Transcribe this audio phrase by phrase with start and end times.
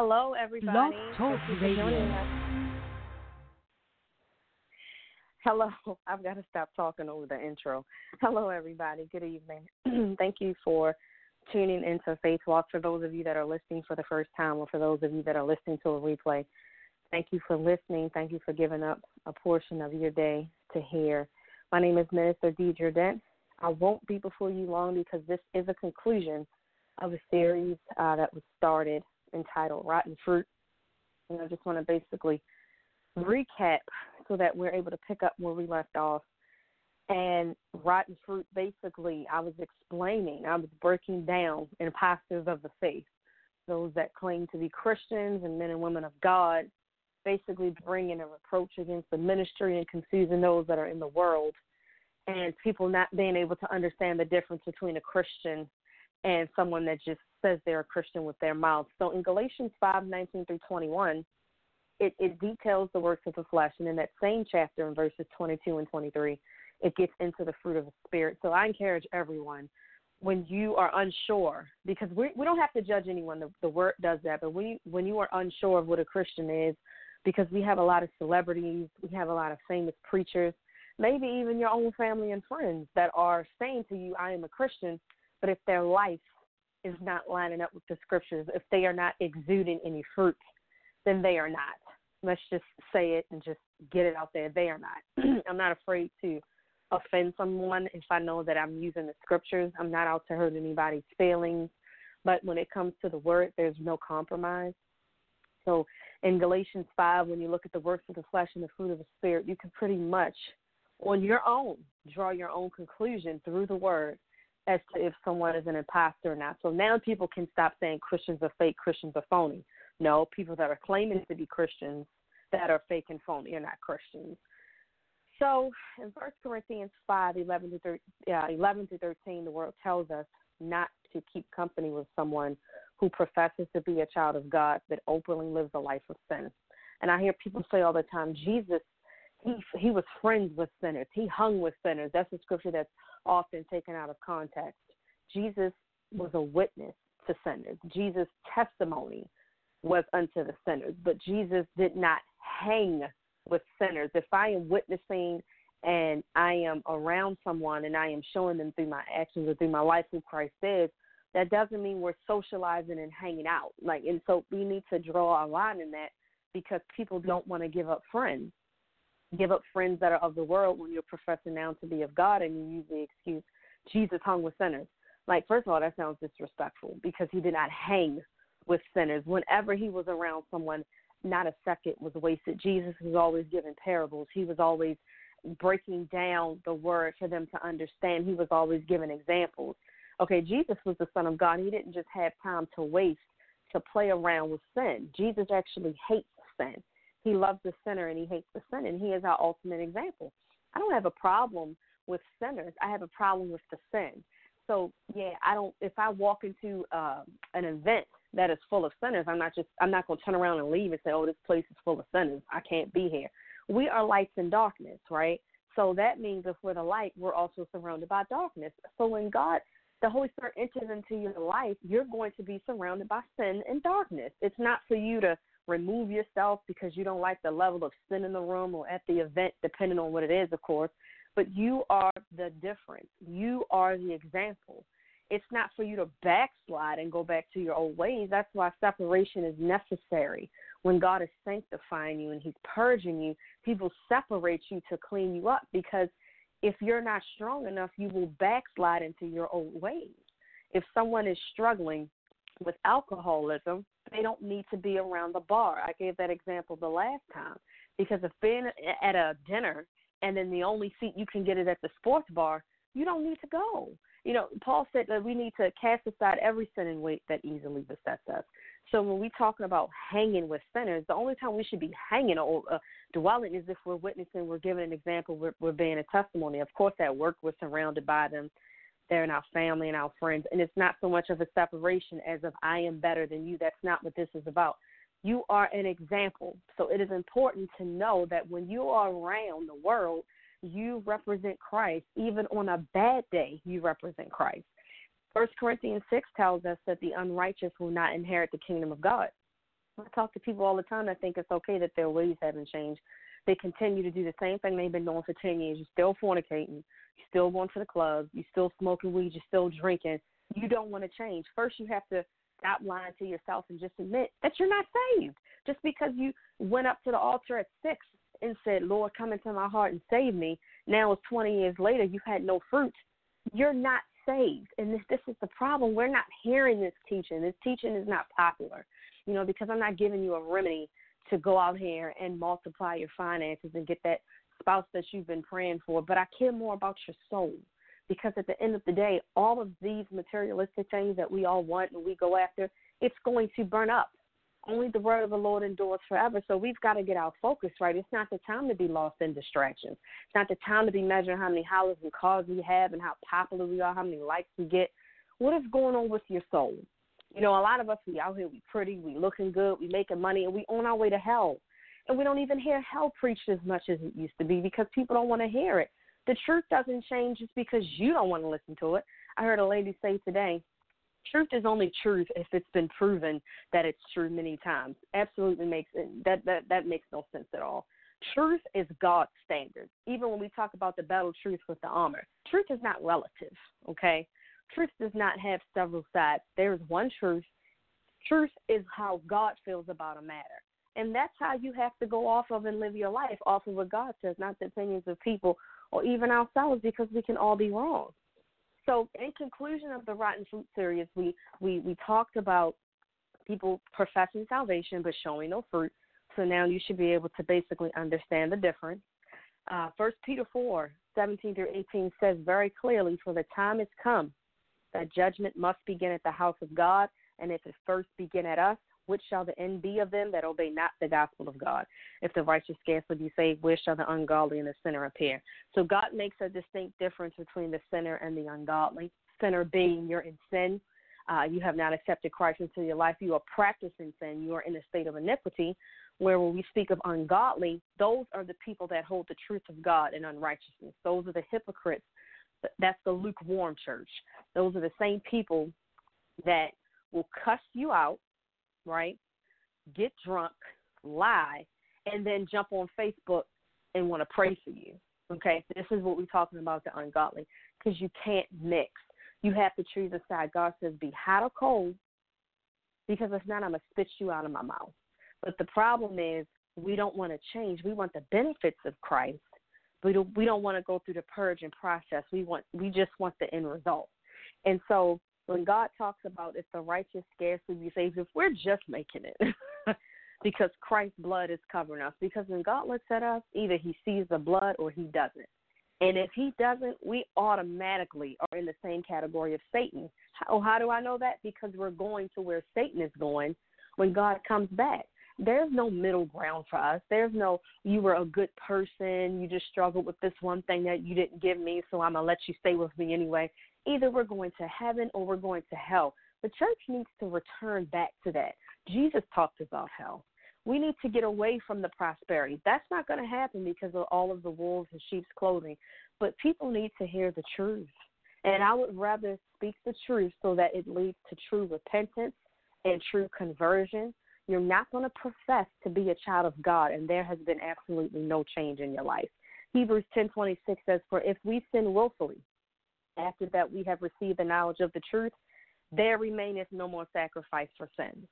[0.00, 0.94] Hello, everybody.
[1.16, 2.24] Talk Radio.
[5.42, 5.70] Hello.
[6.06, 7.84] I've got to stop talking over the intro.
[8.20, 9.08] Hello, everybody.
[9.10, 10.14] Good evening.
[10.16, 10.94] Thank you for
[11.52, 12.66] tuning into Faith Walk.
[12.70, 15.12] For those of you that are listening for the first time, or for those of
[15.12, 16.44] you that are listening to a replay,
[17.10, 18.08] thank you for listening.
[18.14, 21.26] Thank you for giving up a portion of your day to hear.
[21.72, 23.20] My name is Minister Deedra Dent.
[23.58, 26.46] I won't be before you long because this is a conclusion
[27.02, 29.02] of a series uh, that was started
[29.34, 30.46] entitled Rotten Fruit.
[31.30, 32.40] And I just want to basically
[33.18, 33.78] recap
[34.26, 36.22] so that we're able to pick up where we left off.
[37.08, 43.04] And rotten fruit, basically, I was explaining, I was breaking down imposters of the faith,
[43.66, 46.66] those that claim to be Christians and men and women of God,
[47.24, 51.54] basically bringing a reproach against the ministry and confusing those that are in the world,
[52.26, 55.66] and people not being able to understand the difference between a Christian
[56.24, 58.86] and someone that just says they're a Christian with their mouth.
[58.98, 61.24] So in Galatians 5 19 through 21,
[62.00, 63.72] it, it details the works of the flesh.
[63.78, 66.38] And in that same chapter, in verses 22 and 23,
[66.80, 68.38] it gets into the fruit of the Spirit.
[68.42, 69.68] So I encourage everyone
[70.20, 73.94] when you are unsure, because we, we don't have to judge anyone, the, the word
[74.00, 76.74] does that, but we, when you are unsure of what a Christian is,
[77.24, 80.54] because we have a lot of celebrities, we have a lot of famous preachers,
[80.98, 84.48] maybe even your own family and friends that are saying to you, I am a
[84.48, 84.98] Christian,
[85.40, 86.20] but if their life
[86.84, 90.36] is not lining up with the scriptures, if they are not exuding any fruit,
[91.04, 91.76] then they are not.
[92.22, 93.60] Let's just say it and just
[93.92, 94.48] get it out there.
[94.48, 95.24] They are not.
[95.48, 96.40] I'm not afraid to
[96.90, 99.72] offend someone if I know that I'm using the scriptures.
[99.78, 101.70] I'm not out to hurt anybody's feelings.
[102.24, 104.72] But when it comes to the word, there's no compromise.
[105.64, 105.86] So
[106.22, 108.90] in Galatians 5, when you look at the works of the flesh and the fruit
[108.90, 110.34] of the Spirit, you can pretty much,
[111.00, 111.76] on your own,
[112.12, 114.18] draw your own conclusion through the word
[114.68, 116.56] as to if someone is an imposter or not.
[116.62, 119.64] So now people can stop saying Christians are fake, Christians are phony.
[119.98, 122.06] No, people that are claiming to be Christians
[122.52, 124.36] that are fake and phony are not Christians.
[125.38, 128.00] So in 1 Corinthians 5, 11 to, 13,
[128.32, 130.26] uh, 11 to 13, the word tells us
[130.60, 132.56] not to keep company with someone
[132.98, 136.50] who professes to be a child of God but openly lives a life of sin.
[137.00, 138.80] And I hear people say all the time, Jesus,
[139.44, 141.06] he he was friends with sinners.
[141.12, 142.10] He hung with sinners.
[142.12, 142.90] That's a scripture that's
[143.28, 144.78] often taken out of context.
[145.32, 145.72] Jesus
[146.12, 146.94] was a witness
[147.26, 147.76] to sinners.
[147.92, 149.26] Jesus' testimony
[149.82, 153.02] was unto the sinners, but Jesus did not hang
[153.48, 154.10] with sinners.
[154.14, 155.40] If I am witnessing
[155.84, 159.70] and I am around someone and I am showing them through my actions or through
[159.70, 160.90] my life who Christ is,
[161.34, 163.72] that doesn't mean we're socializing and hanging out.
[163.80, 166.08] Like, and so we need to draw a line in that
[166.54, 168.50] because people don't want to give up friends
[169.36, 172.14] give up friends that are of the world when you're professing now to be of
[172.14, 173.42] God and you use the excuse
[173.92, 174.86] Jesus hung with sinners.
[175.26, 178.20] Like, first of all, that sounds disrespectful because he did not hang
[178.66, 179.22] with sinners.
[179.26, 180.84] Whenever he was around someone,
[181.24, 182.60] not a second was wasted.
[182.62, 184.28] Jesus was always giving parables.
[184.32, 184.96] He was always
[185.58, 188.26] breaking down the word for them to understand.
[188.26, 189.76] He was always giving examples.
[190.20, 191.60] Okay, Jesus was the Son of God.
[191.60, 193.20] He didn't just have time to waste
[193.72, 195.08] to play around with sin.
[195.16, 196.82] Jesus actually hates sin.
[197.28, 200.32] He loves the sinner and he hates the sin, and he is our ultimate example.
[200.74, 202.72] I don't have a problem with sinners.
[202.80, 204.24] I have a problem with the sin.
[204.66, 205.74] So yeah, I don't.
[205.82, 207.22] If I walk into uh,
[207.52, 209.68] an event that is full of sinners, I'm not just.
[209.80, 212.00] I'm not going to turn around and leave and say, "Oh, this place is full
[212.00, 212.42] of sinners.
[212.50, 213.28] I can't be here."
[213.68, 215.40] We are lights in darkness, right?
[215.76, 218.72] So that means if we're the light, we're also surrounded by darkness.
[218.96, 219.60] So when God,
[220.00, 223.82] the Holy Spirit enters into your life, you're going to be surrounded by sin and
[223.82, 224.32] darkness.
[224.40, 225.36] It's not for you to
[225.68, 229.02] remove yourself because you don't like the level of sin in the room or at
[229.06, 230.90] the event, depending on what it is, of course.
[231.36, 233.06] But you are the difference.
[233.24, 234.84] You are the example.
[235.30, 238.28] It's not for you to backslide and go back to your old ways.
[238.30, 240.48] That's why separation is necessary.
[240.82, 245.34] When God is sanctifying you and He's purging you, He will separate you to clean
[245.34, 246.08] you up because
[246.62, 250.08] if you're not strong enough, you will backslide into your old ways.
[250.72, 252.08] If someone is struggling
[252.64, 255.82] with alcoholism, they don't need to be around the bar.
[255.84, 257.56] I gave that example the last time
[257.96, 258.68] because if being
[259.02, 259.86] at a dinner
[260.22, 263.24] and then the only seat you can get is at the sports bar, you don't
[263.24, 263.90] need to go.
[264.24, 267.44] You know, Paul said that we need to cast aside every sin and weight that
[267.44, 268.44] easily besets us.
[268.90, 272.38] So when we're talking about hanging with sinners, the only time we should be hanging
[272.38, 272.78] or uh,
[273.12, 276.60] dwelling is if we're witnessing, we're giving an example, we're, we're being a testimony.
[276.60, 278.50] Of course, at work, we're surrounded by them
[279.08, 280.46] they're in our family and our friends.
[280.52, 283.56] And it's not so much of a separation as of I am better than you.
[283.58, 284.76] That's not what this is about.
[285.22, 286.56] You are an example.
[286.76, 290.24] So it is important to know that when you are around the world,
[290.62, 292.04] you represent Christ.
[292.16, 294.64] Even on a bad day, you represent Christ.
[295.34, 299.28] First Corinthians 6 tells us that the unrighteous will not inherit the kingdom of God.
[299.98, 302.68] I talk to people all the time that think it's okay that their ways haven't
[302.68, 303.00] changed.
[303.48, 305.78] They continue to do the same thing they've been doing for 10 years.
[305.78, 306.82] You're still fornicating.
[307.16, 308.28] You're still going to the club.
[308.34, 309.32] You're still smoking weed.
[309.32, 310.18] You're still drinking.
[310.54, 311.46] You don't want to change.
[311.56, 312.22] First, you have to
[312.58, 314.84] stop lying to yourself and just admit that you're not
[315.16, 315.34] saved.
[315.66, 317.96] Just because you went up to the altar at six
[318.42, 320.58] and said, Lord, come into my heart and save me.
[320.86, 322.94] Now it's 20 years later, you've had no fruit.
[323.54, 324.68] You're not saved.
[324.76, 325.94] And this, this is the problem.
[325.94, 327.40] We're not hearing this teaching.
[327.40, 328.84] This teaching is not popular,
[329.24, 330.90] you know, because I'm not giving you a remedy
[331.30, 334.20] to go out here and multiply your finances and get that
[334.60, 336.02] spouse that you've been praying for.
[336.02, 337.52] But I care more about your soul
[338.08, 341.62] because at the end of the day, all of these materialistic things that we all
[341.62, 342.70] want and we go after,
[343.00, 344.10] it's going to burn up.
[344.66, 346.42] Only the word of the Lord endures forever.
[346.46, 347.96] So we've got to get our focus right.
[347.96, 349.96] It's not the time to be lost in distractions.
[350.26, 353.00] It's not the time to be measuring how many houses and cars we have and
[353.00, 354.90] how popular we are, how many likes we get.
[355.38, 356.74] What is going on with your soul?
[357.34, 359.88] You know, a lot of us we out here, we pretty, we looking good, we
[359.88, 361.58] making money, and we on our way to hell.
[362.08, 364.86] And we don't even hear hell preached as much as it used to be because
[364.94, 365.90] people don't want to hear it.
[366.26, 369.04] The truth doesn't change just because you don't want to listen to it.
[369.36, 370.62] I heard a lady say today,
[371.30, 373.40] truth is only truth if it's been proven
[373.72, 374.96] that it's true many times.
[375.14, 377.86] Absolutely makes it, that that that makes no sense at all.
[378.34, 379.88] Truth is God's standard.
[380.06, 383.52] Even when we talk about the battle truth with the armor, truth is not relative.
[383.88, 384.26] Okay,
[384.74, 386.42] truth does not have several sides.
[386.56, 387.44] There is one truth.
[388.26, 390.44] Truth is how God feels about a matter.
[390.96, 393.74] And that's how you have to go off of and live your life off of
[393.74, 395.56] what God says, not the opinions of people
[395.92, 398.08] or even ourselves, because we can all be wrong.
[398.84, 402.74] So, in conclusion of the Rotten Fruit series, we, we, we talked about
[403.46, 405.92] people professing salvation but showing no fruit.
[406.36, 409.00] So now you should be able to basically understand the difference.
[409.70, 414.32] Uh, First Peter 4, 17 through 18 says very clearly, For the time has come
[414.94, 417.08] that judgment must begin at the house of God,
[417.38, 418.76] and if it first begin at us,
[419.06, 421.86] which shall the end be of them that obey not the gospel of God?
[422.20, 425.42] If the righteous scarcely be saved, where shall the ungodly and the sinner appear?
[425.74, 429.10] So God makes a distinct difference between the sinner and the ungodly.
[429.40, 430.80] Sinner being you're in sin,
[431.28, 434.62] uh, you have not accepted Christ into your life, you are practicing sin, you are
[434.62, 435.74] in a state of iniquity.
[436.18, 439.80] Where when we speak of ungodly, those are the people that hold the truth of
[439.80, 440.92] God in unrighteousness.
[441.04, 442.04] Those are the hypocrites.
[442.78, 444.08] That's the lukewarm church.
[444.54, 445.70] Those are the same people
[446.44, 446.68] that
[447.12, 448.18] will cuss you out,
[448.84, 449.16] right?
[449.94, 450.52] Get drunk,
[451.02, 451.64] lie,
[452.06, 453.42] and then jump on Facebook
[453.94, 454.94] and want to pray for you.
[455.30, 457.46] Okay, this is what we're talking about the ungodly
[457.78, 458.90] because you can't mix.
[459.42, 460.50] You have to choose a side.
[460.52, 461.94] God says, be hot or cold
[463.06, 464.92] because if not, I'm going to spit you out of my mouth.
[465.42, 466.46] But the problem is,
[466.76, 467.82] we don't want to change.
[467.84, 469.38] We want the benefits of Christ.
[470.04, 472.22] We don't, we don't want to go through the purging process.
[472.32, 474.08] We want we just want the end result.
[474.64, 478.82] And so when God talks about if the righteous scarcely be saved, if we're just
[478.88, 479.54] making it,
[480.42, 482.12] because Christ's blood is covering us.
[482.20, 485.48] Because when God looks at us, either He sees the blood or He doesn't.
[486.00, 490.10] And if He doesn't, we automatically are in the same category of Satan.
[490.32, 491.38] How, oh, how do I know that?
[491.42, 493.56] Because we're going to where Satan is going
[493.96, 495.06] when God comes back.
[495.38, 497.00] There's no middle ground for us.
[497.10, 501.02] There's no, you were a good person, you just struggled with this one thing that
[501.04, 503.50] you didn't give me, so I'm to let you stay with me anyway.
[503.86, 506.14] Either we're going to heaven or we're going to hell.
[506.42, 508.52] The church needs to return back to that.
[508.88, 510.24] Jesus talked about hell.
[510.64, 512.60] We need to get away from the prosperity.
[512.64, 515.76] That's not going to happen because of all of the wolves and sheep's clothing.
[516.20, 517.88] But people need to hear the truth.
[518.44, 522.34] And I would rather speak the truth so that it leads to true repentance
[522.84, 524.14] and true conversion.
[524.48, 527.60] You're not going to profess to be a child of God, and there has been
[527.60, 529.28] absolutely no change in your life.
[529.72, 532.42] Hebrews 10:26 says, "For if we sin willfully,
[533.18, 535.32] after that we have received the knowledge of the truth,
[535.92, 538.26] there remaineth no more sacrifice for sins.